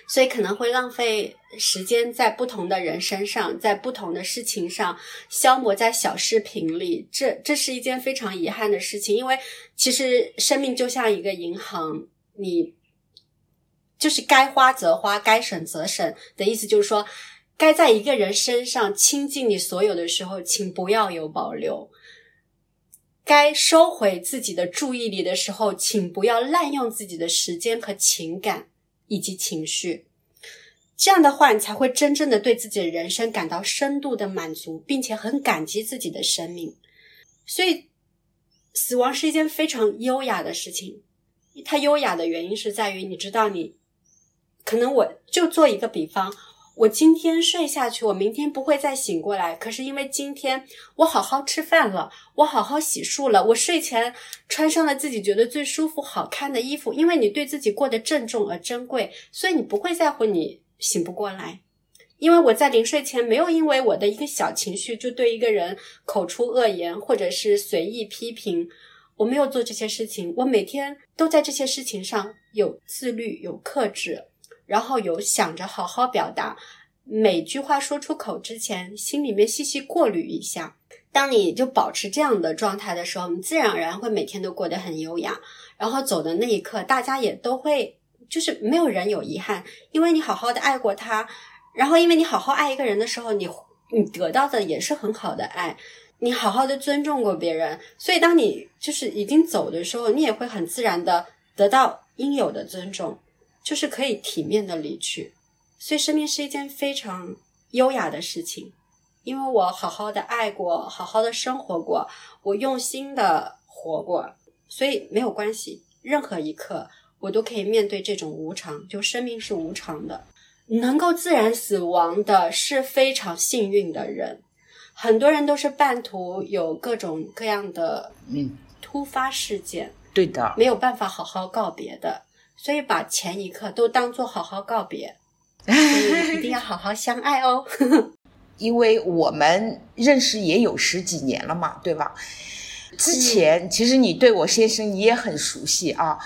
[0.08, 9.16] 所以可能会浪费时间在不同的人身上，在不同的事情上消磨在小视频里，这这是一件非常遗憾的事情。
[9.16, 9.38] 因为
[9.76, 12.74] 其实生命就像一个银行，你
[13.98, 17.06] 就是该花则花，该省则省的意思，就是说
[17.56, 21.88] 该在一个人身上倾尽你所有的时候，请不要有保留；
[23.24, 28.66] 该收回自己的注意力的时候，请不要滥用自己的时间和情感。
[29.12, 30.06] 以及情绪，
[30.96, 36.74] 这样的话，你才会真正的对自己的人生感到深度的满足，并且很感激自己的生命。
[37.44, 37.88] 所以，
[38.72, 41.02] 死亡是一件非常优雅的事情。
[41.62, 43.74] 它优雅的原因是在于，你知道，你
[44.64, 46.34] 可能我就做一个比方。
[46.74, 49.54] 我今天睡下去，我明天不会再醒过来。
[49.54, 54.14] 可是因为今天我好好吃饭了，我好好洗漱了，我睡前
[54.48, 56.94] 穿上了自己觉得最舒服、好看的衣服。
[56.94, 61.60] 因为你对自己过得郑重而珍贵，所以你不会在乎你醒不过来。
[62.18, 68.68] 因为我在临睡前没有因为我的一个小情绪就对一个人口出恶言，或者是随意批评。
[69.16, 74.24] 我没有做这些事情，我每天都在这些事情上有自律、有克制。
[74.72, 76.56] 然后有想着好好表达，
[77.04, 80.74] 每句话说出口之前，心里面细细过滤一下。
[81.12, 85.38] 当你就保持这样的状态的时候，你自然而然会每天都过得很优雅。
[85.76, 87.98] 然后走的那一刻，大家也都会，
[88.30, 91.28] 就是没有人有遗憾，因为你好好的爱过他。
[91.74, 93.46] 然后因为你好好爱一个人的时候，你
[93.90, 95.76] 你得到的也是很好的爱。
[96.20, 103.18] 你好好的尊重过别人，所以当你就是已经走的时候，你也会很自然的得到应有的尊重。
[103.62, 105.32] 就是可以体面的离去，
[105.78, 107.36] 所以生命是一件非常
[107.70, 108.72] 优雅的事情。
[109.24, 112.08] 因为我好好的爱过，好好的生活过，
[112.42, 114.34] 我用心的活过，
[114.68, 115.82] 所以没有关系。
[116.02, 118.88] 任何一刻，我都可以面对这种无常。
[118.88, 120.24] 就生命是无常的，
[120.66, 124.42] 能够自然死亡的是非常幸运的人，
[124.92, 132.22] 很多人都是半途有各种各样的嗯，突发事件，对的，没有办法好好告别的，
[132.64, 135.16] 所以把前一刻都当做好好告别，
[135.66, 137.64] 所以一定要好好相爱哦。
[138.56, 142.14] 因为我们认识也有十几年了嘛，对吧？
[142.96, 146.16] 之前其实你对我先生你也很熟悉啊，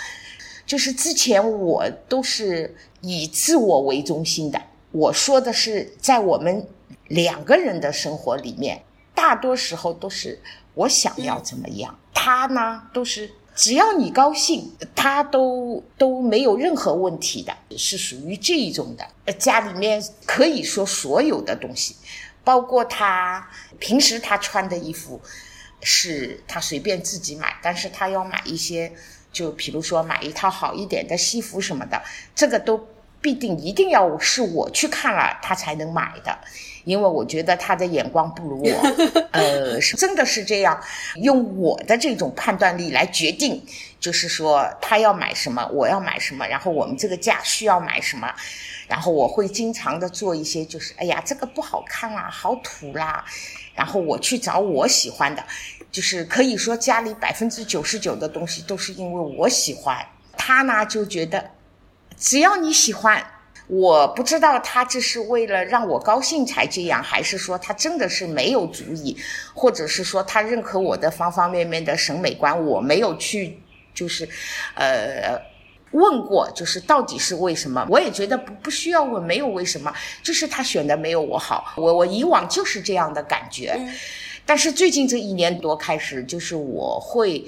[0.66, 4.61] 就是之前我都是以自我为中心的。
[4.92, 6.68] 我说的是在我们
[7.09, 8.83] 两个人的生活里面，
[9.14, 10.38] 大多时候都是
[10.75, 19.33] 我想要怎么样，他呢都是只要你高兴，他都都没有任何问题的，是属于这一种的。
[19.33, 21.97] 家里面可以说所有的东西。
[22.45, 25.21] 包括他平时他穿的衣服，
[25.81, 28.92] 是他随便自己买，但是他要买一些，
[29.33, 32.01] 就比如说买一套好一点的西服什么的，
[32.37, 32.87] 这个都
[33.27, 36.39] 必定一定要是我去看了他才能买的，
[36.85, 38.71] 因为我觉得他的眼光不如我，
[39.33, 40.81] 呃，是真的是这样，
[41.17, 43.61] 用我的这种判断力来决定，
[43.99, 48.33] 就是说他要买什么，我要买什么，然后我们这个价需要买什么。
[48.87, 53.25] 然后我会经常的做一些，就是哎呀，这个不好看啦，好土啦。
[53.75, 55.45] 然后我去找我喜欢的，
[55.91, 59.99] 就是可以说家里百分之九十九的东西都是因为我喜欢。
[60.39, 61.51] 他呢就觉得，
[62.18, 63.24] 只要你喜欢，
[63.66, 69.16] 我不知道他这是为了让我高兴才这样，还是说他真的是没有主意，
[69.55, 73.61] 或者是说他认可我的方方面面的审美观，我没有去，
[73.94, 74.29] 就是，
[74.74, 75.40] 呃。
[75.92, 77.87] 问过，就是到底是为什么？
[77.88, 81.72] 我也觉得不不需要问，没有为什么，就是他选的没有我好。
[81.76, 83.79] 我我以往就是这样的感觉，
[84.44, 87.42] 但是最近这一年多开始，就是我会，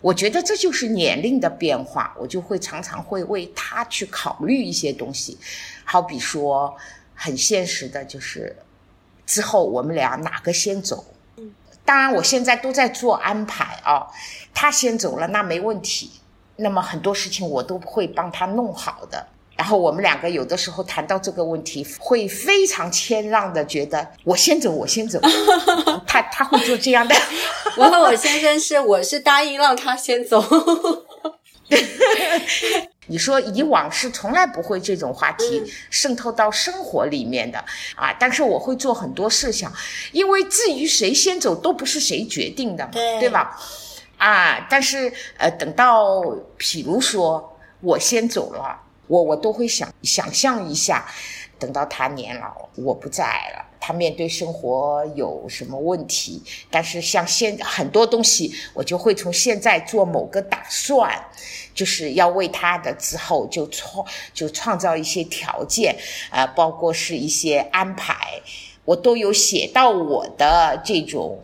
[0.00, 5.38] 我觉得这就是年龄的变化，我就会常常会为他去考虑一些东西，
[5.84, 6.74] 好比说
[7.14, 8.56] 很现实的，就是
[9.26, 11.04] 之后我们俩哪个先走？
[11.84, 14.06] 当然我现在都在做安排啊，
[14.54, 16.12] 他先走了那没问题。
[16.56, 19.26] 那么很多事情我都会帮他弄好的，
[19.60, 25.20] 然后我们两个有的时候谈到这个问题，会非常谦让的觉得我先走，我先走，
[26.08, 27.14] 他他会做这样的。
[27.76, 30.42] 我和我先生是，我是答应让他先走。
[33.08, 37.62] 你说以往是从来不会这种话题渗透到生活里面的
[37.96, 39.70] 啊，但是我会做很多设想，
[40.12, 43.60] 因为至于谁先走都不是谁决定的，对对吧？
[44.16, 46.22] 啊，但是呃，等到
[46.58, 51.04] 譬如说我先走了，我我都会想想象一下，
[51.58, 56.40] 等到他年老，我不在了，他面对生活有什么问题？
[56.70, 61.12] 但是像现很多东西，我就会从现在做某个打算，
[61.74, 65.96] 就是要为他的之后就创就创造一些条件，
[66.30, 68.14] 啊，包括是一些安排，
[68.84, 71.40] 我都有写到我的这种。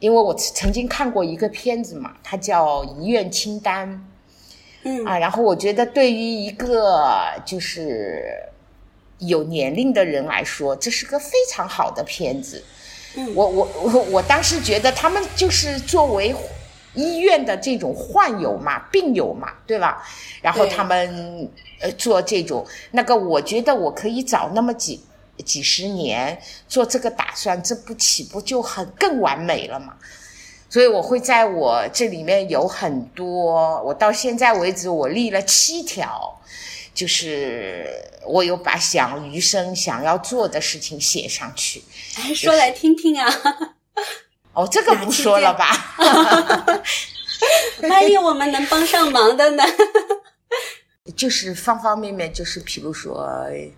[0.00, 3.88] 因为我曾经看过一个片子嘛，它叫《遗愿清单》，
[4.88, 7.12] 嗯啊，然后我觉得对于一个
[7.44, 8.24] 就是
[9.18, 12.64] 有年龄的人来说，这是个非常好的片子。
[13.16, 16.34] 嗯我我我我当时觉得他们就是作为
[16.94, 20.02] 医院的这种患友嘛、病友嘛，对吧？
[20.40, 25.04] 然后他们呃做这种那个，我觉得我可以找那么几。
[25.44, 29.94] 几十年做这个打算，这不岂不就很更完美了吗？
[30.70, 36.40] 所以我会在我这里面有很多，我到现在为止我立了七条，
[36.94, 37.86] 就是
[38.26, 41.82] 我有把想余生想要做的事情写上去。
[42.16, 43.32] 哎，说来听听啊！
[44.52, 45.96] 哦，这个不说了吧？
[47.88, 49.64] 万一我们能帮上忙的呢？
[51.16, 53.26] 就是方方面面，就是比如说，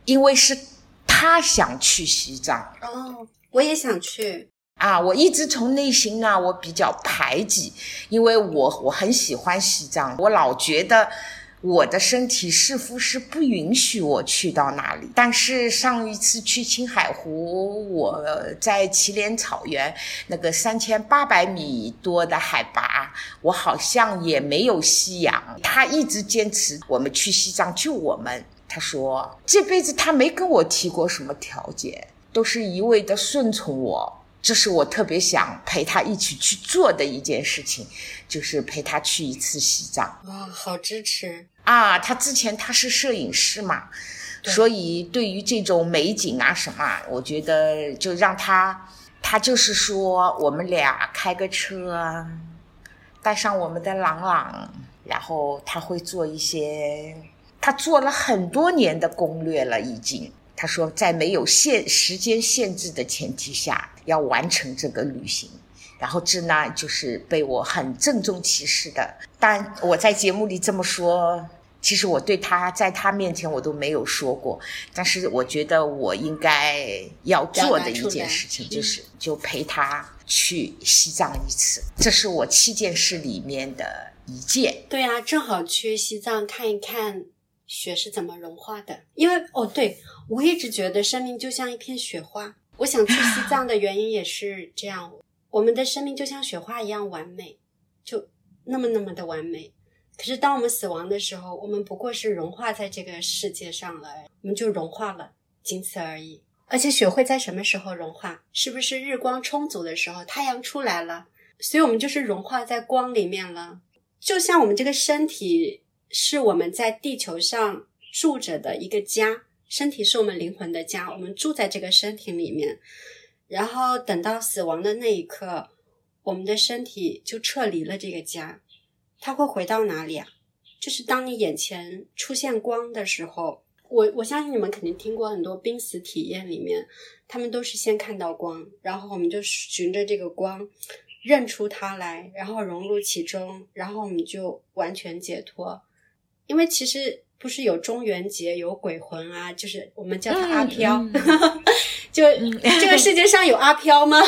[0.07, 0.59] 因为是
[1.07, 4.51] 他想去西藏哦，我也想去。
[4.81, 7.71] 啊，我一直从内心呢，我比较排挤，
[8.09, 11.07] 因为我我很喜欢西藏，我老觉得
[11.61, 15.07] 我的身体似乎是不允许我去到那里。
[15.15, 18.25] 但是上一次去青海湖，我
[18.59, 19.95] 在祁连草原
[20.29, 25.43] 那个三千八百米多的海拔，我好像也没有吸氧。
[25.63, 28.43] 他一直坚持我们去西藏，就我们。
[28.67, 34.17] 他说这辈子他没跟我提过什么条件，都是一味的顺从我。
[34.43, 37.87] 这是我特别想陪他一起去做的一件事情，
[38.27, 40.19] 就是陪他去一次西藏。
[40.27, 41.47] 哇，好支持！
[41.65, 43.91] 啊，他之前他是摄影师嘛，
[44.43, 48.89] 所以对于这种美景啊什么，我觉得就让他，
[49.21, 52.27] 他就是说我们俩开个车，
[53.23, 54.73] 带上我们的朗朗，
[55.05, 57.15] 然后他会做一些，
[57.61, 60.33] 他做了很多年的攻略了已经。
[60.61, 65.49] 他说在没有限时间限制的前提下要完成这个旅行。
[65.99, 69.15] 然后这呢，就是被我很郑重其事的。
[69.39, 71.49] 但我在节目里这么说，
[71.81, 74.61] 其实我对他在他面前我都没有说过。
[74.93, 81.83] 但是我觉得我应该要做的一件事情，就是就陪他去西藏一次。
[81.97, 84.85] 这是我七件事里面的一件。
[84.91, 87.25] 对啊，正好去西藏看一看
[87.71, 89.05] 雪是怎么融化的。
[89.15, 89.97] 因为哦，对
[90.29, 92.57] 我一直觉得生命就像一片雪花。
[92.79, 95.13] 我想去西 藏的原因也是这样。
[95.51, 97.59] 我们的生命就像雪花一样完美，
[98.03, 98.29] 就
[98.65, 99.73] 那么那么的完美。
[100.17, 104.09] 可是当我们死亡的时候，我们不过是融化在这个世界上了，
[104.43, 105.31] 我们就融化了，
[105.63, 106.43] 仅此而已。
[106.67, 108.43] 而且雪会在什么时候融化？
[108.53, 111.29] 是不是日光充足的时候，太阳出来了？
[111.61, 113.81] 所以我们就是融化在光里面了。
[114.19, 122.81] 就像我们这个身体是我们在地球上住着的一个家，身体是我们灵魂的家，我们住在这个身体里面。
[123.47, 125.71] 然后等到死亡的那一刻，
[126.25, 128.61] 我们的身体就撤离了这个家，
[129.21, 130.27] 它会回到哪里啊？
[130.81, 136.87] 就是当你眼前出现光的时候，我我相信你们肯定听过很多濒死体验，里面
[137.29, 140.69] 他们都是先看到光，然后我们就循着这个光
[141.23, 145.83] 认出它来，然后融入其中，然后我们就完全解脱。
[146.51, 151.01] 因为其实不是有中元节有鬼魂啊，就是我们叫他阿飘。
[152.11, 152.25] 就
[152.81, 154.21] 这个世界上有阿飘吗？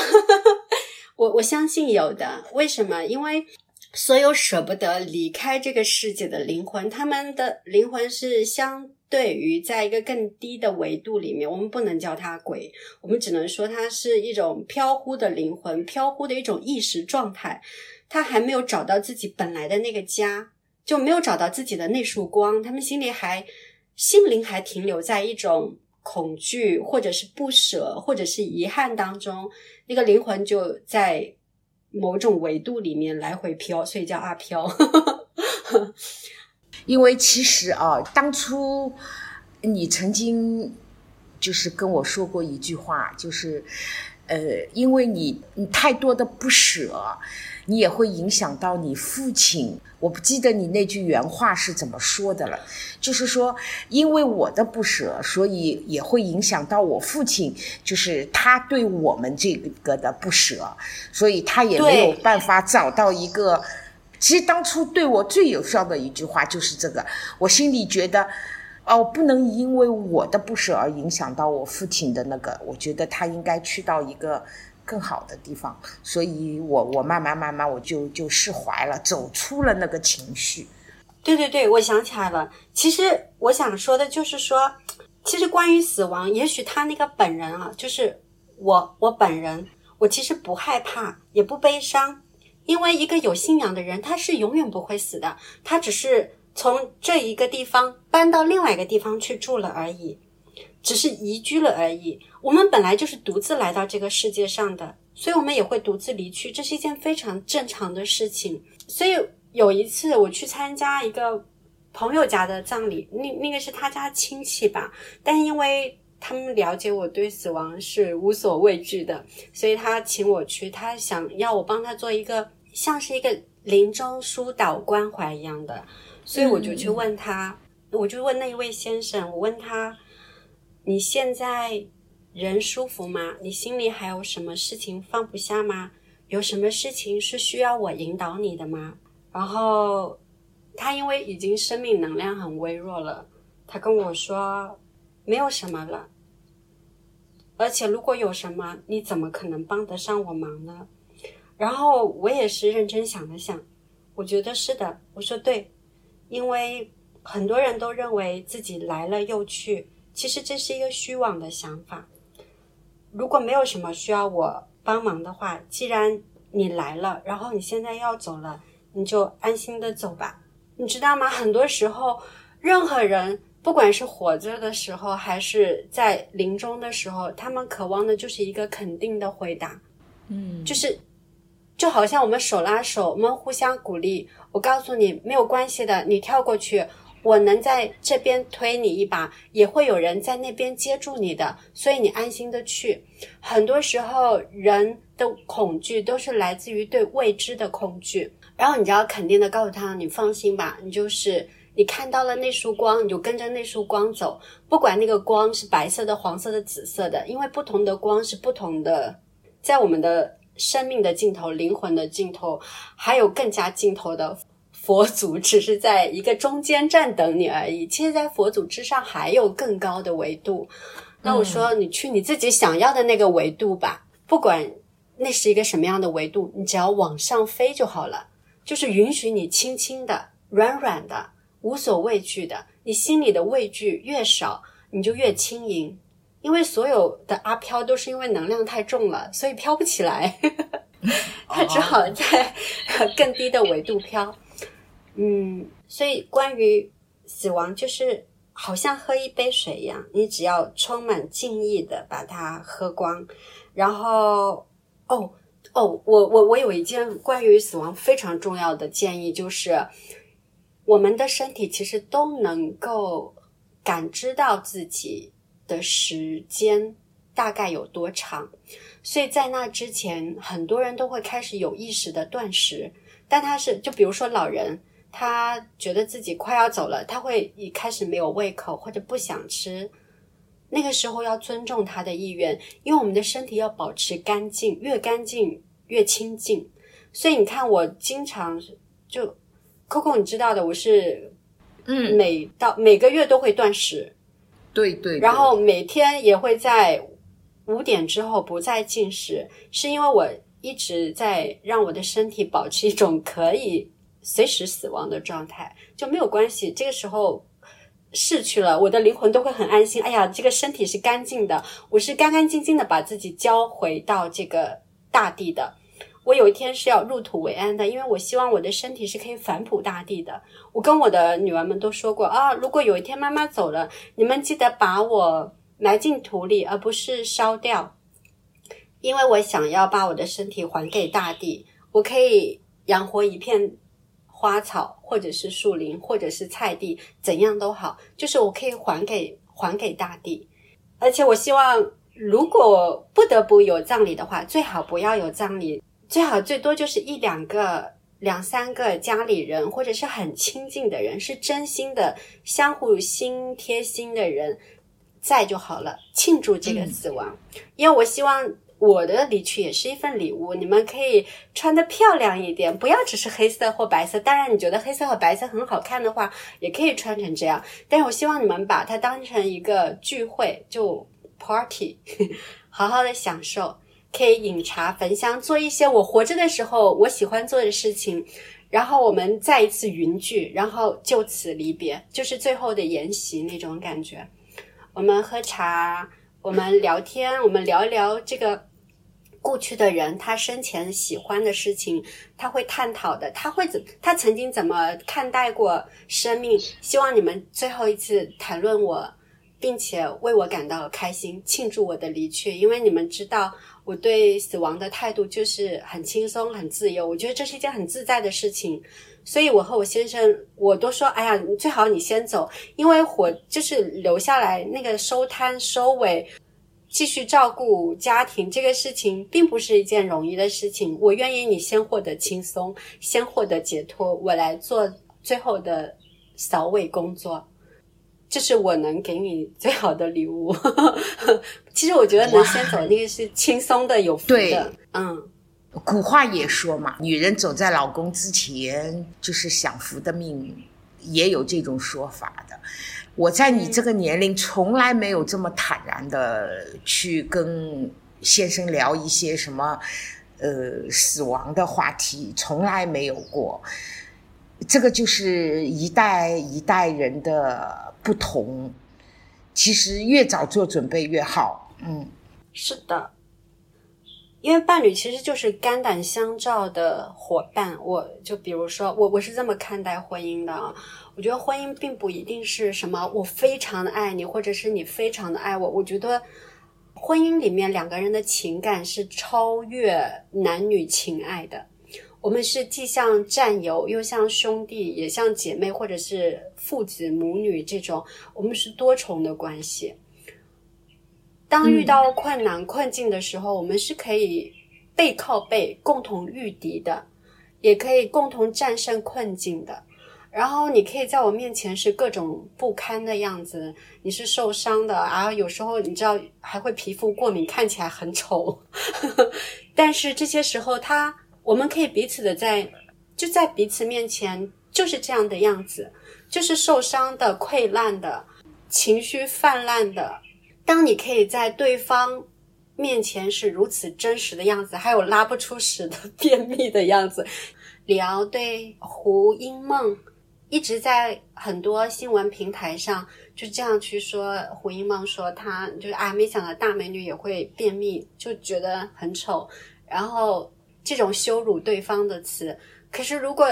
[1.19, 2.45] 我我相信有的。
[2.53, 3.05] 为什么？
[3.05, 3.45] 因为
[3.93, 11.51] 所有舍不得离开这个世界的灵魂，他们的灵魂是相对于在一个更低的维度里面。
[11.51, 12.71] 我们不能叫它鬼，
[13.01, 17.61] 我们只能说它是一种飘忽的灵魂，飘忽的一种意识状态。
[18.09, 20.51] 他还没有找到自己本来的那个家，
[20.85, 22.63] 就没有找到自己的那束光。
[22.63, 23.45] 他们心里还
[23.97, 25.77] 心灵还停留在一种。
[26.05, 29.49] 恐惧，或者是不舍，或者是遗憾当中，
[29.87, 31.33] 那个灵魂就在
[31.93, 34.69] 某种维度里面来回飘，所以叫阿飘。
[36.87, 38.93] 因为其实啊，当初
[39.61, 40.75] 你曾经
[41.39, 43.65] 就是跟我说过一句话，就是
[44.27, 44.41] 呃，
[44.75, 47.17] 因为你你太多的不舍。
[47.67, 49.79] 你也会影响到你父亲。
[50.01, 52.59] 我不记得你那句原话是怎么说的了，
[53.01, 53.55] 就是说，
[53.89, 57.55] 因为我的不舍，所以也会影响到我父亲，
[57.85, 59.55] 就是他对我们这
[59.85, 60.69] 个的不舍，
[61.13, 63.63] 所以他也没有办法找到一个。
[64.19, 67.07] 其实当初对我最有效的一句话就是这个，
[67.39, 68.27] 我心里觉得，
[68.85, 74.43] 哦，不能因为我的不舍而影响到我父亲的那个，我觉得他应该去到一个。
[74.85, 80.67] 更好的地方，所以我我慢慢慢慢我就就释怀了，走出了那个情绪。
[81.23, 82.51] 对对对，我想起来了。
[82.73, 84.73] 其实我想说的就是说，
[85.25, 88.21] 其实关于死亡，也许他那个本人啊，就是
[88.57, 89.67] 我我本人，
[89.99, 92.21] 我其实不害怕，也不悲伤，
[92.65, 100.19] 因为一个有信仰的人，他是永远不会死的，他只是从这一个地方搬到另外一个地方去住了而已。
[100.83, 102.19] 只是移居了而已。
[102.41, 108.61] 我们本来就是独自来到这个世界上的，所以我们也会独自离去，这是一件非常正常的事情。
[108.89, 109.17] 所以
[109.53, 111.45] 有一次我去参加一个
[111.93, 125.85] 朋友家的葬礼，那那个是他家亲戚吧，但因为他们了解我对死亡是无所畏惧的，所以他请我去，他想要我帮他做一个像是一个临终疏导关怀一样的，
[126.25, 127.57] 所以我就去问他，
[127.91, 129.97] 我就问那一位先生，我问他。
[130.85, 131.87] 你现在
[132.33, 133.37] 人舒服吗？
[133.41, 135.93] 你心里还有什么事情放不下吗？
[136.27, 138.99] 有什么事情是需要我引导你的吗？
[139.33, 140.19] 然后
[140.77, 143.29] 他因为已经生命能量很微弱了，
[143.65, 144.77] 他跟我说
[145.25, 146.09] 没有什么了。
[147.57, 150.89] 而且如果有什么，你怎么可能帮得上我忙呢？
[151.57, 153.63] 然后我也是认真想了想，
[154.17, 155.01] 我觉得是的。
[155.15, 155.71] 我说对，
[156.29, 159.89] 因为很多人都认为自己来了又去。
[160.15, 162.07] 其实这是一个虚妄的想法。
[163.11, 168.61] 如果没有什么需要我帮忙的话，既然你来了，然后你现在要走了，
[168.93, 170.39] 你就安心的走吧。
[170.77, 171.29] 你知道吗？
[171.29, 172.19] 很多时候，
[172.61, 179.81] 任何人，不管是活着的时候，还是在临终的时候，他们渴望的就是一个肯定的回答。
[180.29, 180.99] 嗯，就是，
[181.77, 184.29] 就好像我们手拉手，我们互相鼓励。
[184.51, 186.85] 我告诉你，没有关系的，你跳过去。
[187.23, 193.03] 我能在这边推你一把，也会有人在那边接住你的，所以你安心的去。
[193.41, 209.17] 很多时候，人的恐惧都是来自于对未知的恐惧，然后你就要肯定的告诉他，你放心吧，你就是你看到了那束光，你就跟着那束光走，不管那个光是白色的、黄色的、紫色的，因为不同的光是不同的，
[209.61, 212.61] 在我们的生命的尽头、灵魂的尽头，
[212.97, 214.37] 还有更加尽头的
[214.83, 217.87] 佛祖，只是在一个中间站等你而已。
[217.87, 220.69] 其实，在佛祖之上还有更高的维度。
[221.23, 224.69] 那我说，你去你自己想要的那个维度吧，不管
[225.17, 228.27] 那是一个什么样的维度，你只要往上飞就好了，
[228.65, 231.31] 就是允许你轻轻的、软软的。
[231.61, 234.61] 无所畏惧的，你心里的畏惧越少，
[234.91, 235.97] 你就越轻盈。
[236.41, 240.41] 因为所有的阿飘都是因为能量太重了，所以飘不起来，
[241.47, 242.53] 他只好在
[243.17, 244.37] 更低的维度飘。
[245.15, 246.91] 嗯，所以关于
[247.27, 253.27] 死亡，就是好像喝一杯水一样，你只要充满敬意的把它喝光。
[253.75, 254.67] 然后，
[255.07, 255.31] 哦
[255.73, 259.87] 哦，我我我有一件关于死亡非常重要的建议，就是。
[260.85, 263.33] 我们的身体其实都能够
[263.85, 265.33] 感知到自己
[265.69, 266.97] 的时间
[267.33, 268.51] 大概有多长，
[269.01, 272.93] 所以在那之前，很多人都会开始有意识的断食。
[273.29, 274.77] 但他是，就比如说老人，
[275.13, 279.89] 他觉得自己快要走了，他会一开始没有胃口或者不想吃，
[280.69, 286.69] 那个时候要尊重他的意愿，因为我们的身体要保持干净，越干净越清净。
[287.13, 288.61] 所以你看，我经常
[289.07, 289.37] 就。
[289.89, 291.31] Coco，你知道的，我是，
[291.85, 294.11] 嗯，每到每个月都会断食，
[294.73, 297.07] 对对，然后每天也会在
[297.67, 300.27] 五点之后不再进食，是因为我
[300.63, 303.87] 一直在让我的身体保持一种可以
[304.23, 306.73] 随时死亡的状态，就没有关系。
[306.73, 307.45] 这个时候
[308.13, 310.03] 逝去了，我的灵魂都会很安心。
[310.03, 315.75] 哎呀，这个身体是干净的，我是干干净净的把自己交回到这个大地的。
[316.25, 320.41] 我有一天是要入土为安的，因为我希望我的身体是可以反哺大地的。
[320.73, 327.97] 我跟我的女儿们都说过啊，如果有一天妈妈走了，你们记得把我埋进土里，而不是烧掉，
[329.01, 331.67] 因为我想要把我的身体还给大地。
[331.91, 333.77] 我可以养活一片
[334.43, 340.49] 花草，或者是树林，或者是菜地，怎样都好，就是我可以还给还给大地。
[340.99, 341.81] 而且我希望，
[342.13, 345.81] 如果不得不有葬礼的话，最好不要有葬礼。
[346.09, 347.89] 最好最多就是一两个、
[348.19, 354.59] 两三个家里人，或者是很亲近的人，是真心的、相互心贴心的人
[355.21, 357.33] 在就好了，庆祝这个死亡。
[357.77, 358.53] 因为我希望
[358.85, 361.25] 我的离去也是一份礼物，你们可以
[361.55, 364.19] 穿的漂亮一点，不要只是黑色或白色。
[364.19, 366.29] 当然，你觉得黑色和白色很好看的话，
[366.59, 367.63] 也可以穿成这样。
[367.89, 371.07] 但是我希望你们把它当成一个聚会，就
[371.39, 371.97] party，
[372.71, 373.73] 好好的享受。
[374.13, 378.23] 可以饮茶焚香，做一些我活着的时候我喜欢做的事情，
[378.69, 384.27] 然后我们再一次云聚，然后就此离别，就是最后的筵席那种感觉。
[384.93, 386.07] 我们喝茶，
[386.43, 388.67] 我们聊天，我们聊一聊这个
[389.43, 392.03] 故去的人他生前喜欢的事情，
[392.39, 396.59] 他会探讨的，他会怎他曾经怎么看待过生命？
[396.81, 399.07] 希望你们最后一次谈论我，
[399.59, 403.53] 并且为我感到开心，庆祝我的离去，因为你们知道。
[403.85, 408.81] 我对死亡的态度就是很轻松、很自由，我觉得这是一件很自在的事情。
[409.25, 416.25] 所以，我和我先生，我都说：“哎呀，最好你先走，因为火就是留下来那个收摊、收尾，
[416.93, 420.97] 继续照顾家庭这个事情，并不是一件容易的事情。
[421.01, 425.97] 我愿意你先获得轻松，先获得解脱，我来做最后的
[426.37, 427.49] 扫尾工作。”
[428.29, 430.55] 这是我能给你最好的礼物。
[431.75, 434.73] 其实我觉得能先走那个是轻松的、有福的。
[434.93, 435.23] 嗯，
[435.85, 440.57] 古话也说嘛，女人走在老公之前就是享福的命运，
[441.01, 442.59] 也有这种说法的。
[443.15, 447.91] 我在你这个年龄，从来没有这么坦然的去跟
[448.21, 449.79] 先生聊一些什么
[450.39, 453.63] 呃死亡的话题，从来没有过。
[454.69, 457.91] 这个就是一代一代人的。
[458.05, 458.69] 不同，
[459.55, 461.73] 其实越早做准备越好。
[461.79, 462.05] 嗯，
[462.53, 463.13] 是的，
[464.41, 467.79] 因为伴侣其实就是肝胆相照的伙伴。
[467.81, 470.75] 我就比如说，我我是这么看待婚姻的啊。
[471.15, 475.69] 我觉得婚姻并不一定是什么我非常的爱你，或者是你非常的爱我。
[475.69, 476.21] 我觉得
[476.95, 481.67] 婚姻里面两个人的情感是超越男女情爱的。
[482.23, 488.03] 我们是既像战友，又像兄弟，也像姐妹，或者是父子母女这种，
[488.33, 489.93] 我们是多重的关系。
[491.49, 494.53] 当遇到困难困境的时候，我们是可以
[494.95, 497.05] 背靠背共同御敌的，
[497.61, 499.83] 也可以共同战胜困境的。
[500.33, 508.59] 然后你可以在我面前是各种不堪的样子，你是受伤的，然后有时候你知道还会皮肤过敏，看起来很丑。
[509.77, 512.67] 但是这些时候，他我们可以彼此的在
[513.15, 515.93] 就在彼此面前就是这样的样子，
[516.31, 518.25] 就是受伤的、溃烂的、
[518.71, 520.19] 情绪泛滥的。
[520.65, 522.25] 当你可以在对方
[522.75, 527.27] 面前是如此真实的样子，还有拉不出屎的 便秘的样子，
[527.85, 529.95] 李敖对胡因梦。
[530.53, 539.49] 一直在很多新闻平台上就这样去说胡因梦说她就是啊，没想到大美女也会便秘，就觉得很丑。
[539.89, 540.53] 然后
[540.85, 542.55] 这种羞辱对方的词，
[542.91, 543.49] 可是如果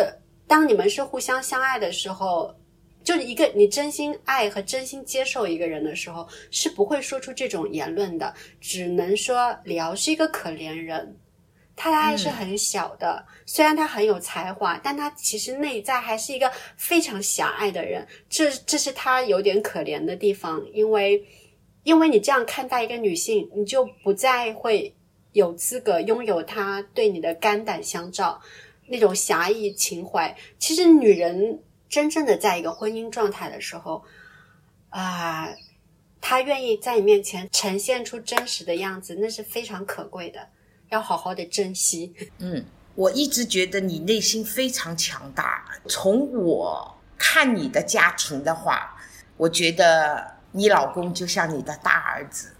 [0.46, 2.54] 当你们是互相相爱的时候，
[3.02, 11.16] 就是一个你真心爱和真心接受一个人的时候，是不会说出这种言论的，只能说李敖是一个可怜人。
[11.82, 18.06] 他还是很小的，虽然他很有才华，但他其实内在还是一个非常狭隘的人。
[18.28, 21.24] 这这是他有点可怜的地方，因为
[21.82, 24.94] 因为你这样看待一个女性，你就不再会
[25.32, 28.38] 有资格拥有她对你的肝胆相照
[28.88, 30.36] 那种侠义情怀。
[30.58, 34.04] 其实，女人真正的在一个婚姻状态的时候，
[34.90, 35.48] 啊，
[36.20, 40.46] 她愿意在你面前呈现出真实的样子，那是非常可贵的。
[40.90, 42.14] 要好好的珍惜。
[42.38, 42.64] 嗯，
[42.94, 45.64] 我一直觉得你内心非常强大。
[45.88, 48.96] 从我看你的家庭的话，
[49.36, 52.52] 我觉得你老公就像你的大儿子，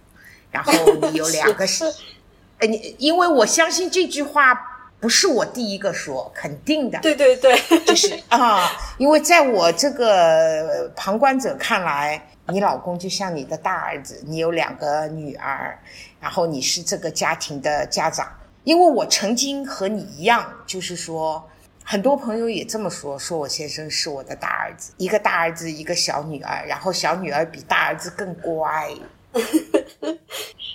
[0.49, 0.71] 然后
[1.01, 1.85] 你有两个 是，
[2.59, 6.99] 呃，你因为我相信这句话不是我第一个说，肯定的。
[7.01, 15.79] 对对对，就是啊，因为在我这个旁观者看来，你老公就像你的大儿子，你有两个女儿。
[16.19, 18.27] 然后你是这个家庭的家长，
[18.63, 21.41] 因为我曾经和你一样，就是说，
[21.83, 28.89] 很多朋友也这么说，说我先生是我的大儿子，一个大儿子，一个小女儿，然后小女儿比大儿子更乖。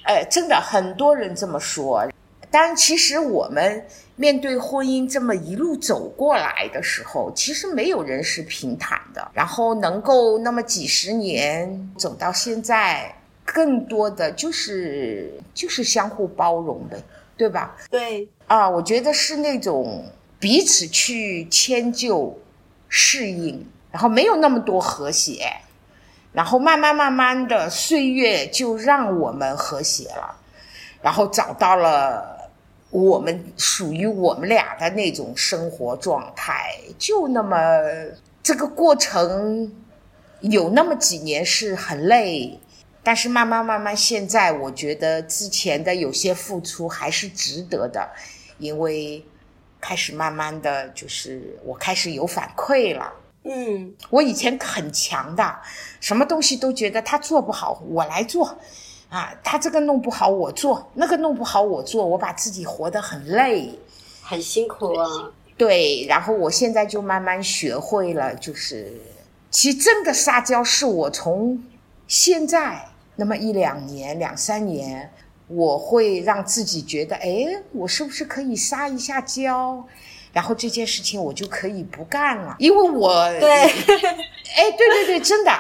[0.05, 2.05] 哎， 真的很多人这么说。
[2.59, 3.84] 但其实我们
[4.14, 9.30] 面对婚姻这么一路走过来的时候，其实没有人是平坦的。
[9.34, 13.14] 然后能够那么几十年走到现在。
[13.48, 16.96] 更多的就是就是相互包容呗，
[17.36, 17.76] 对吧？
[17.88, 20.04] 对啊，我觉得是那种
[20.40, 22.36] 彼此去迁就、
[22.88, 25.48] 适应，然后没有那么多和谐，
[26.32, 30.34] 然后慢慢慢慢的岁月就让我们和谐了，
[31.00, 32.36] 然后找到了
[33.05, 37.57] 我们属于我们俩的那种生活状态，就那么
[38.42, 39.70] 这个过程
[40.40, 42.59] 有那么几年是很累。
[43.03, 48.09] 但是慢慢慢慢，现在我觉得之前的有些付出还是值得的，
[48.59, 49.24] 因为
[49.80, 53.12] 开始慢慢的就是我开始有反馈了。
[53.44, 55.57] 嗯，我以前很强的，
[56.01, 58.59] 什么东西都觉得他做不好，我来做，
[59.09, 63.78] 啊，他这个弄不好我做，那个弄不好我做，我把自己活得很累，
[64.22, 65.07] 很辛苦啊。
[65.57, 68.92] 对，然后我现在就慢慢学会了，就是
[69.50, 71.62] 其实真的撒娇是我从
[72.07, 72.88] 现在。
[73.18, 75.11] 那么一两年、两三年，
[75.48, 79.82] 我会让自己觉得，哎，我是不是可以撒一下娇，
[80.34, 82.54] 然后这件事情我就可以不干了？
[82.59, 83.50] 因为我对，
[84.54, 85.50] 哎，对对对，真的，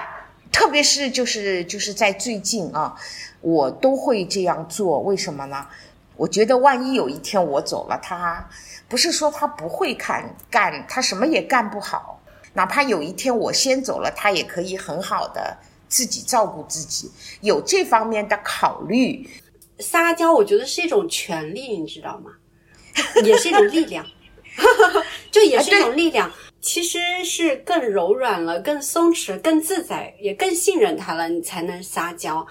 [0.56, 2.96] 特别是就是就是在最近啊，
[3.42, 5.00] 我都会这样做。
[5.00, 5.66] 为什么呢？
[6.16, 8.48] 我觉得万一有一天我走了，他
[8.88, 12.22] 不是说他不会看干，他什么也干不好。
[12.54, 15.58] 哪怕有一天我先走了，他也可以很好的。
[15.88, 19.28] 自己照顾自己，有这方面的考虑。
[19.78, 22.30] 撒娇，我觉得是一种权利，你知道吗？
[23.22, 24.06] 也是一种力量，
[25.30, 26.32] 就也是一种力量。
[26.66, 32.44] 其实是更柔软了，更松弛，更自在，也更信任他了，你才能撒娇。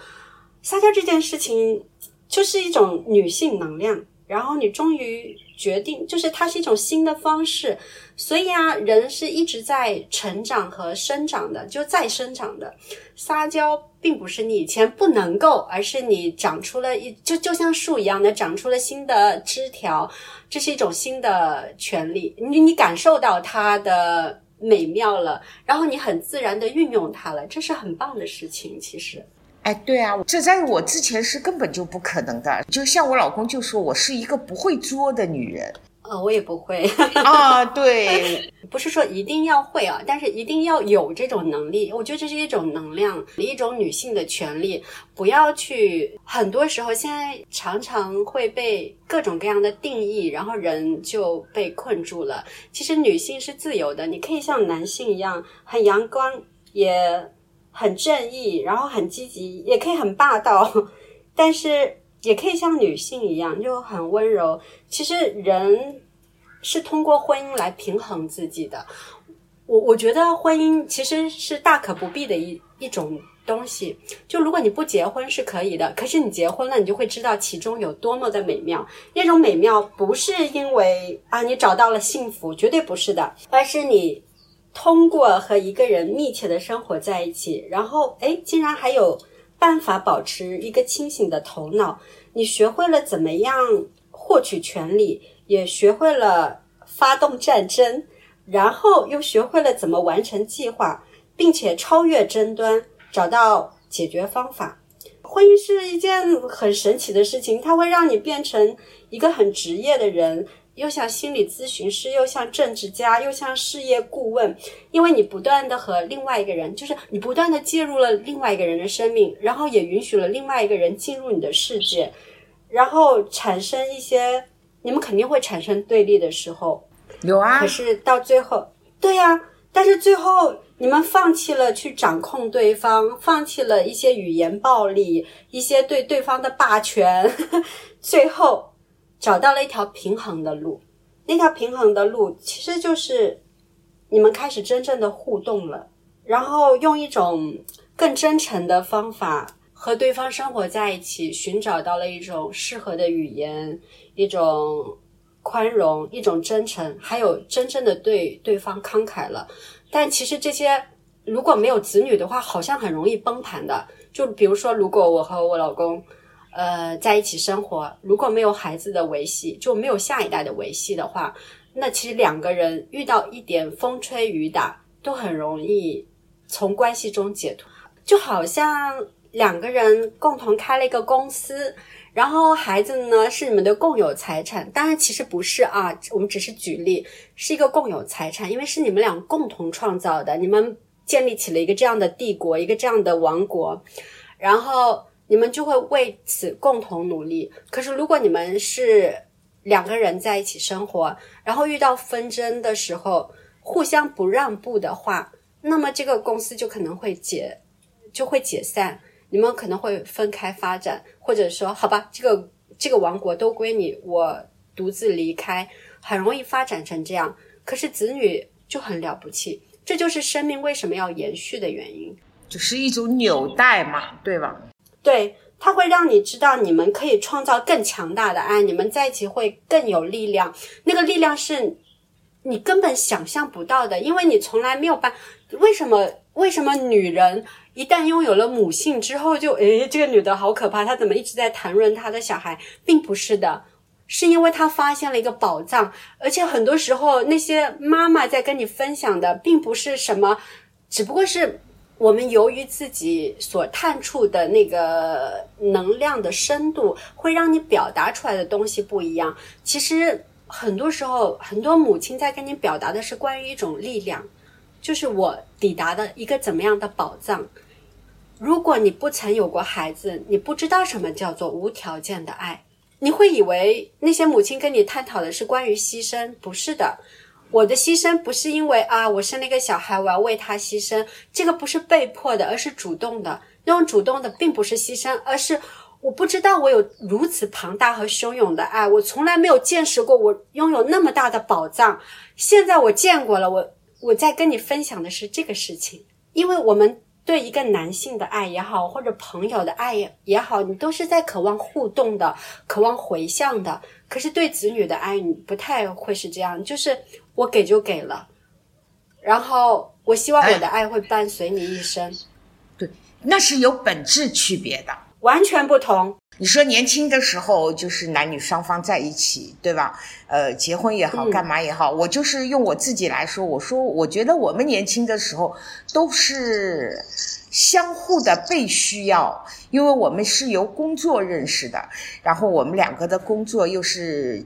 [0.61, 1.84] 撒娇这件事情
[2.30, 5.38] 就是一种女性能量，然后你终于。
[5.57, 7.77] 决定就是它是一种新的方式，
[8.15, 12.73] 所以啊，人是一直在成长和生长的，就在生长的。
[13.15, 20.09] 撒娇并不是你以前不能够，而是你长出了一就就像树一样的长出了新的枝条，
[20.49, 22.35] 这是一种新的权利。
[22.37, 28.79] 你你感受到它的美妙了，然后你很自然的运用它了，这是很棒的事情。
[28.79, 29.25] 其实。
[29.66, 32.63] 哎，对啊，这在我之前是根本就不可能的。
[32.70, 41.91] 就像我老公就说，我是一个不会作的女人呃， 我也不会啊，对， 不是说一定要会啊，但是一定要有这种能力。
[41.91, 44.84] 我觉得这是一种能量，一种女性的权利。
[45.16, 52.45] 不要去，很多时候现在常常会被各种各样的定义，然后人就被困住了。
[52.72, 56.32] 其实女性是自由的，你可以像男性一样很阳光，
[56.74, 57.28] 也
[57.76, 60.71] 很正义，然后很积极，也可以很霸道，
[61.36, 61.97] 但是。
[62.21, 64.59] 也可以像女性一样就很温柔。
[64.89, 66.01] 其实人
[66.63, 68.84] 是通过婚姻来平衡自己的。
[69.67, 73.95] 我我觉得婚姻其实是大可不必的一一种东西。
[74.28, 78.84] 就如果你不结婚是可以的，可是你结婚了，你就会知道其中有多么的美妙。
[79.13, 84.19] 那种美妙不是因为啊你找到了幸福，绝对不是的，而是你
[84.76, 89.17] 通过和一个人密切的生活在一起，然后哎，竟然还有。
[89.57, 91.97] 办法保持一个清醒的头脑，
[92.34, 93.55] 你学会了怎么样
[94.11, 98.03] 获取权利，也学会了发动战争，
[98.45, 101.01] 然后又学会了怎么完成计划，
[101.38, 104.78] 并且超越争端，找到解决方法。
[105.23, 108.76] 婚姻是一件很神奇的事情，它会让你变成
[109.09, 110.45] 一个很职业的人。
[110.76, 114.55] 又像心理咨询师，又像政治家，又像事业顾问，
[114.91, 122.11] 因为你不断的和另外一个人，就是你不断的介入了另外一个人的生命，然后也允许了另外一个人进入你的世界，
[122.69, 124.43] 然后产生一些，
[124.82, 126.84] 你们肯定会产生对立的时候，
[127.21, 127.59] 有啊。
[127.59, 128.67] 可是到最后，
[128.99, 129.39] 对呀，
[129.71, 137.32] 但是最后你们放弃了去掌控对方，放弃了一些语言暴力，一些对对方的霸权，
[138.01, 138.74] 最后。
[139.20, 140.80] 找到了一条平衡的路，
[141.26, 143.41] 那条平衡的路其实就是
[144.09, 145.88] 你们开始真正的互动了，
[146.24, 147.57] 然后用一种
[147.95, 153.80] 更真诚的方法和对方生活在一起，寻找到了一种适合的语言，
[154.13, 154.95] 一种
[155.41, 159.47] 宽容，一种真诚，还有真正的对对方慷慨了。
[159.89, 160.84] 但其实这些
[161.26, 163.88] 如果没有子女的话，好像很容易崩盘的。
[164.13, 166.03] 就比如说，如果我和我老公。
[166.55, 171.35] 呃，在一起生活，如果没有孩子的维系，就没有下一代的维系的话，
[171.73, 176.07] 那其实两个人遇到一点风吹雨打，都很容易
[176.47, 177.69] 从关系中解脱。
[178.05, 181.75] 就好像两个人共同开了一个公司，
[182.13, 193.83] 然后孩子呢是你们的共有财产，当然其实不是啊，我们只是举例，是一个共有财产，因为是你们俩共同创造的，你们建立起了一个这样的帝国，一个这样的王国，
[194.37, 195.03] 然后。
[195.28, 197.51] 你们就会为此共同努力。
[197.69, 199.15] 可是，如果你们是
[199.63, 207.57] 两个人在一起生活，然后遇到纷争的时候，互相不让步的话，那么这个公司就可能会解，
[208.13, 208.99] 就会解散。
[209.30, 214.39] 你们可能会分开发展，或者说，好吧，这个这个王国都归你，我
[214.76, 215.67] 独自离开，
[215.99, 217.36] 很容易发展成这样。
[217.65, 222.15] 可是子女就很了不起，这就是生命为什么要延续的原因，
[222.47, 224.61] 就是一种纽带嘛，对吧？
[225.05, 230.51] 对，它会让你知道你们可以创造更强大的爱，你们在一起会更有力量。
[230.85, 231.77] 那个力量是
[232.41, 235.13] 你根本想象不到的，因为你从来没有办。
[235.59, 236.09] 为什么？
[236.33, 237.45] 为什么女人
[237.75, 242.57] 一旦拥有了母性之后，就诶，这个女的好可怕，她怎么一直在谈论她的小孩？
[242.83, 243.63] 并不是的，
[244.07, 250.37] 是因为她发现了一个宝藏，而且很多时候那些妈妈在跟你分享的，并不是什么，
[250.89, 251.61] 只不过是。
[251.97, 259.35] 我们由于自己所探触的那个能量的深度，会让你表达出来的东西不一样。
[259.63, 264.21] 其实很多时候，很多母亲在跟你表达的是关于一种力量，
[264.81, 267.47] 就是我抵达的一个怎么样的宝藏。
[268.37, 272.65] 如果你不曾有过孩子，你不知道什么叫做无条件的爱，
[272.99, 276.99] 你会以为那些母亲跟你探讨的是关于牺牲，不是的。
[277.55, 283.39] 我的牺牲不是因为啊，我生了一个小孩，我要为他牺牲，这个不是被迫的，而是主动的。
[283.63, 285.61] 那种主动的并不是牺牲，而是
[286.01, 291.97] 我不知道我有如此庞大和汹涌的爱，我从来没有见识过我拥有那么大的宝藏。
[292.35, 297.01] 现在我见过了，我我在跟你分享的是这个事情，因为我们。
[297.25, 302.35] 对一个男性的爱也好，或者朋友的爱也也好，你都是在渴望互动的，
[302.67, 303.81] 渴望回向的。
[304.07, 306.95] 可是对子女的爱，你不太会是这样，就是
[307.36, 308.27] 我给就给了，
[309.21, 312.13] 然后我希望我的爱会伴随你一生。
[312.77, 312.89] 对，
[313.23, 316.15] 那是有本质区别的，完全不同。
[316.38, 319.97] 你说年轻的时候就是男女双方在一起，对吧？
[320.27, 325.55] 呃，结婚也好，干嘛也好，我就是用我自己来说，我说我觉得我们年轻的时候
[325.93, 327.01] 都是
[327.49, 331.88] 相互的被需要，因为我们是由工作认识的，
[332.21, 334.45] 然后我们两个的工作又是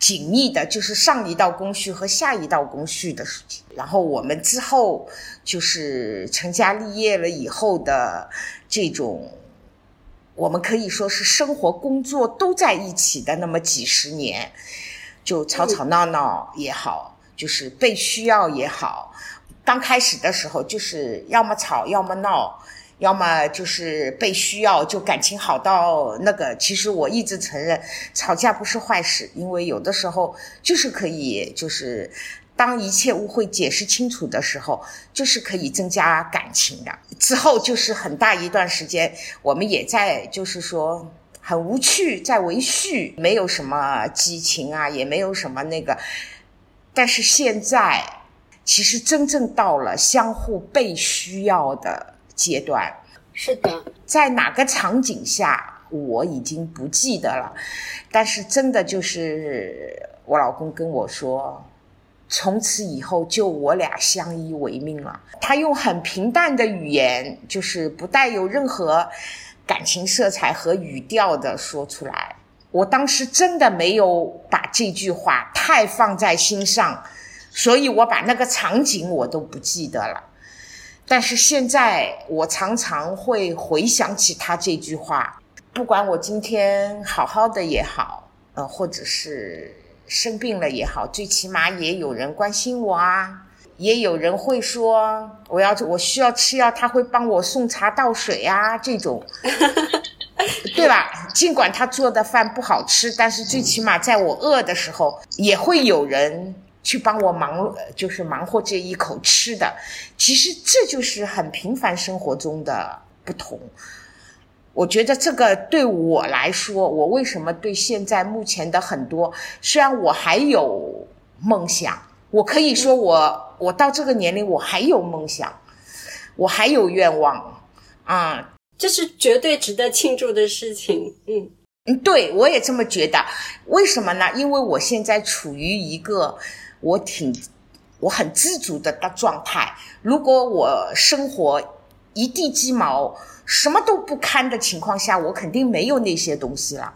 [0.00, 3.62] 紧密的，就是上一道工序和下一道工序的事情。
[3.76, 5.06] 然后我们之后
[5.44, 8.30] 就是成家立业了以后的
[8.66, 9.30] 这种，
[10.34, 14.50] 我们可以说是生活工作都在一起的那么几十年，
[15.22, 19.14] 就吵吵闹闹也好，就是被需要也好。
[19.62, 22.58] 刚开始的时候就是要么吵，要么闹。
[23.00, 26.54] 要么就是被需要，就感情好到那个。
[26.56, 27.80] 其实我一直承认，
[28.12, 32.10] 吵架不是坏事，因为有的时候就是可以，就是
[32.54, 34.84] 当一切误会解释清楚的时候，
[35.14, 36.92] 就是可以增加感情的。
[37.18, 45.96] 之后就是很大一段时间，我们也在就是说很无趣，在维续，没有什么激情啊，也没有什么那个。
[46.92, 48.04] 但是现在，
[48.62, 52.09] 其实真正到了相互被需要的。
[52.40, 52.90] 阶段
[53.34, 57.52] 是的，在哪个场景下我已经不记得了，
[58.10, 61.62] 但是真的就是我老公跟我说，
[62.30, 65.20] 从此以后就我俩相依为命了。
[65.38, 69.06] 他用很平淡的语言，就是不带有任何
[69.66, 72.36] 感情色彩和语调的说出来。
[72.70, 77.02] 我当时真的没有把这句话太放在心上，
[77.50, 80.24] 所以我把那个场景我都不记得了。
[81.10, 85.40] 但是现在我常常会回想起他这句话，
[85.72, 89.74] 不管我今天好好的也好，呃，或者是
[90.06, 93.42] 生病了也好，最起码也有人关心我啊，
[93.76, 99.20] 也有人会说我要我需要吃药，他会帮我送茶倒水啊，这种，
[100.76, 101.28] 对吧？
[101.34, 106.54] 尽管他做的饭不好吃，但是最起码在我饿的时候，也会有人。
[106.82, 109.74] 去帮我忙，就是忙活这一口吃的。
[110.16, 113.60] 其实这就是很平凡生活中的不同。
[114.72, 121.06] 我觉得这个对我来说，我为什么对现在目前的很多，虽然我还有
[121.40, 122.00] 梦想，
[122.30, 125.60] 我可以说我我到这个年龄我还有梦想，
[126.36, 127.60] 我还有愿望
[128.04, 131.14] 啊，这是绝对值得庆祝的事情。
[131.26, 131.50] 嗯
[131.86, 133.18] 嗯，对我也这么觉得。
[133.66, 134.30] 为什么呢？
[134.36, 136.38] 因为我现在处于一个。
[136.80, 137.34] 我挺，
[138.00, 139.74] 我很知足的状态。
[140.02, 141.62] 如果我生活
[142.14, 143.14] 一地鸡毛，
[143.44, 146.92] 什么都不堪的情况下，我肯定没有那些东西了。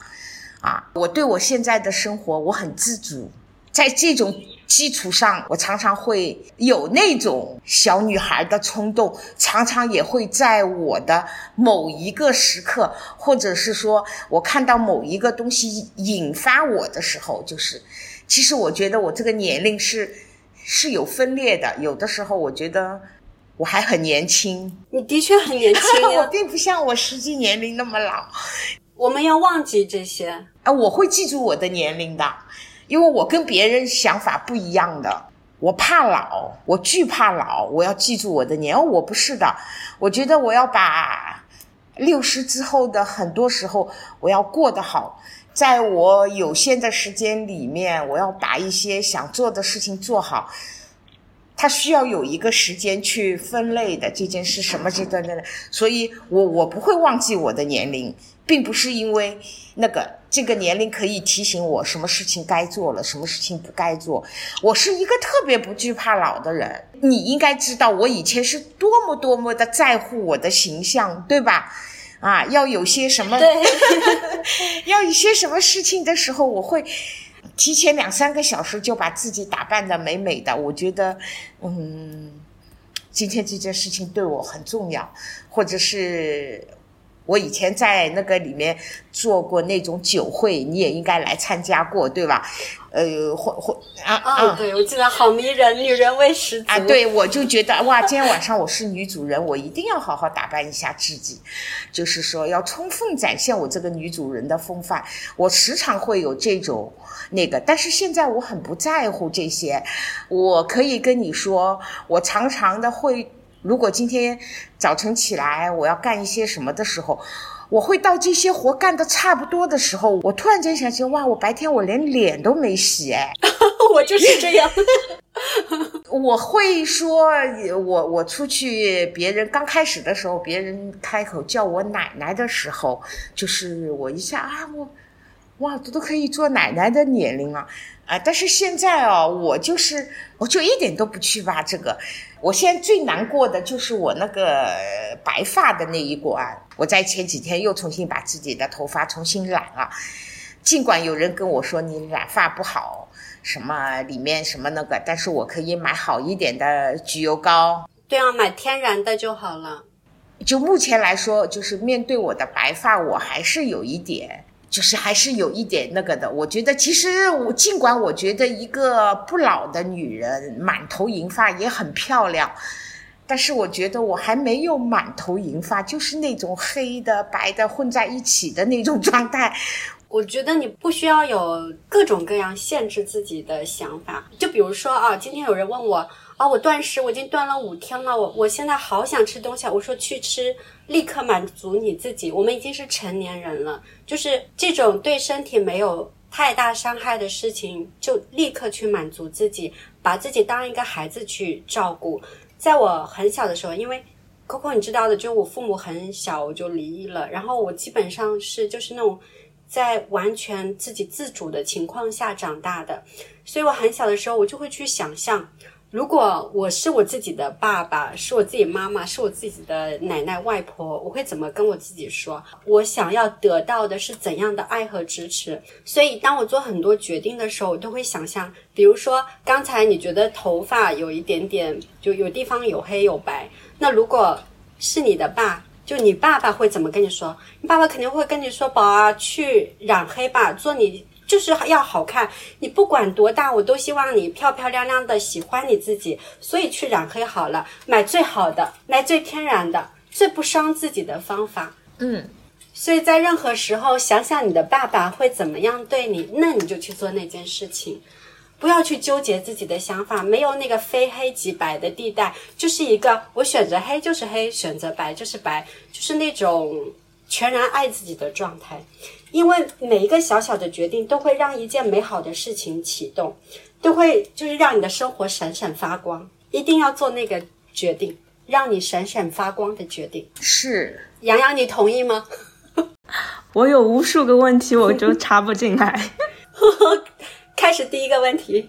[0.61, 3.31] 啊，我对我现在的生活我很知足，
[3.71, 4.35] 在这种
[4.67, 17.83] 基础上，我常常会有那种小女孩的冲动，常常也会在我的某一个时刻，或者是说我看到某一个东西引发我的时候，就是。
[18.27, 20.15] 其实我觉得我这个年龄是
[20.55, 23.01] 是有分裂的，有的时候我觉得
[23.57, 24.77] 我还很年轻。
[24.91, 25.83] 你的确很年轻，
[26.17, 28.27] 我并不像我实际年龄那么老。
[28.97, 30.73] 我们要忘记这些啊！
[30.73, 32.25] 我会记住我的年龄的，
[32.87, 35.27] 因为我跟别人想法不一样的。
[35.59, 38.77] 我怕老，我惧怕老，我要记住我的年。
[38.87, 39.55] 我不是的，
[39.99, 41.43] 我觉得我要把
[41.97, 45.21] 六十之后的很多时候我要过得好。
[45.55, 50.51] 在我有限的时间里面，我要把一些想做的事情做好。
[51.57, 55.41] 他需要有一个时间去分类的这件事什么阶段的，
[55.71, 58.13] 所以我我不会忘记我的年龄，
[58.45, 59.39] 并不是因为
[59.77, 64.25] 那个这个年龄可以提醒我什么事情该做了，什么事情不该做。
[64.61, 71.73] 我是一个特别不惧怕老的人，你应该知道我以前是多么多么的在乎我的形象，对吧？
[72.25, 73.39] 啊，要有些什么？
[74.87, 76.83] 要一些什么事情的时候，我会
[77.55, 80.57] 提前两三个小时就把自己打扮的美美的。
[80.57, 81.19] 我觉得，
[81.61, 82.33] 嗯，
[83.11, 85.13] 今天这件事情对我很重要，
[85.51, 86.67] 或者是。
[87.27, 88.77] 我以前在那个里面
[89.11, 92.47] 做过那种酒会，你也应该来参加过，对吧？
[92.91, 96.79] 呃，或或啊啊，对，我记得好迷人，女人味十足啊！
[96.79, 101.41] 对，我就觉得哇，今天晚上我是女主人，我一定要好好打扮一下自己，
[101.91, 105.03] 就是说要充分展现我这个女主人的风范。
[105.37, 106.93] 我时常会有这种
[107.31, 109.83] 那个，但是现在我很不在乎这些。
[110.29, 113.29] 我可以跟你说，我常常的会。
[113.65, 114.39] 如果今天
[114.77, 117.19] 早晨起来我要干一些什么的时候，
[117.71, 123.33] 我会到这些活干的差不多的时候，我突然间想起，哇，我白天我连脸都没洗，哎，
[123.95, 124.71] 我就是这样。
[126.13, 127.31] 我会说，
[127.87, 133.03] 我我出去，别人刚开始的时候，别人开口叫我奶奶的时候，
[133.35, 134.91] 就是我一下啊，我
[135.59, 137.61] 哇，这都可以做奶奶的年龄了。
[137.61, 137.67] 啊！
[138.25, 141.99] 但是现在哦，我就是，我就一点都不去挖这个。
[142.41, 144.75] 我现在最难过的就是我那个
[145.25, 146.47] 白发的那一关。
[146.77, 149.89] 我在前几天又重新把自己的头发重新染了，
[150.63, 153.09] 尽管有人跟我说你染发不好，
[153.43, 157.89] 什么里面什么那个，但是我可以买好一点的焗油膏。
[158.07, 159.85] 对啊，买天然的就好了。
[160.45, 164.44] 就目前来说，就是面对我的白发，我还是有一点，
[164.75, 166.29] 就是还是有一点那个的。
[166.29, 172.51] 我觉得其实我尽管我觉得一个不老的女人满头银发也很漂亮。
[173.25, 179.55] 但是我觉得我还没有满头银发，就是那种黑的白的混在一起的那种状态。
[180.09, 184.25] 我觉得你不需要有各种各样限制自己的想法。
[184.37, 189.69] 就比如说啊，今天有人问我啊，我断食，我已经断了五天了，我我现在好想吃东西。
[189.69, 190.55] 我说去吃，
[190.89, 192.33] 立刻满足你自己。
[192.33, 199.73] 我们已经是成年人了，就是这种对身体没有太大伤害的事情，就立刻去满足自己，
[200.03, 202.21] 把自己当一个孩子去照顾。
[202.59, 204.03] 在我很小的时候，因为
[204.49, 209.17] Coco 你知道的，就我父母很小我就离异了，然后我基本上是就是那种
[209.69, 213.01] 在完全自己自主的情况下长大的，
[213.45, 215.49] 所以我很小的时候我就会去想象。
[215.95, 222.43] 如果我是我自己的爸爸，是我自己妈妈，是我自己的奶奶外婆，我会怎么跟我自己说？
[222.65, 225.63] 我想要得到的是怎样的爱和支持？
[225.85, 234.37] 所以，当我做很多决定的时候，我都会想象，比如说刚才你觉得头发有一点点，就有地方有黑有白，那如果
[234.81, 237.37] 是你的爸，就你爸爸会怎么跟你说？
[237.61, 251.75] 你爸爸肯定会跟你说：“宝啊，去染黑吧，做你。”就是要好看，你不管多大，我都希望你漂漂亮亮的，喜欢你自己，所以去染黑好了，买最好的，买最天然的，最不伤自己的方法。
[251.99, 252.29] 嗯，
[252.75, 258.03] 所以在任何时候，想想你的爸爸会怎么样对你，那你就去做那件事情，
[258.59, 266.79] 不要去纠结自己的想法，没有那个非黑即白的地带，就是一个我选择黑就是黑，选择白就是白，就是那种
[267.29, 268.85] 全然爱自己的状态。
[269.35, 273.37] 因为每一个小小的决定都会让一件美好的事情启动，
[273.83, 276.31] 都会就是让你的生活闪闪发光。
[276.53, 278.17] 一定要做那个决定，
[278.47, 280.25] 让你闪闪发光的决定。
[280.41, 282.25] 是，洋洋，你同意吗？
[283.55, 286.13] 我有无数个问题，我就插不进来。
[287.59, 288.63] 开始第一个问题，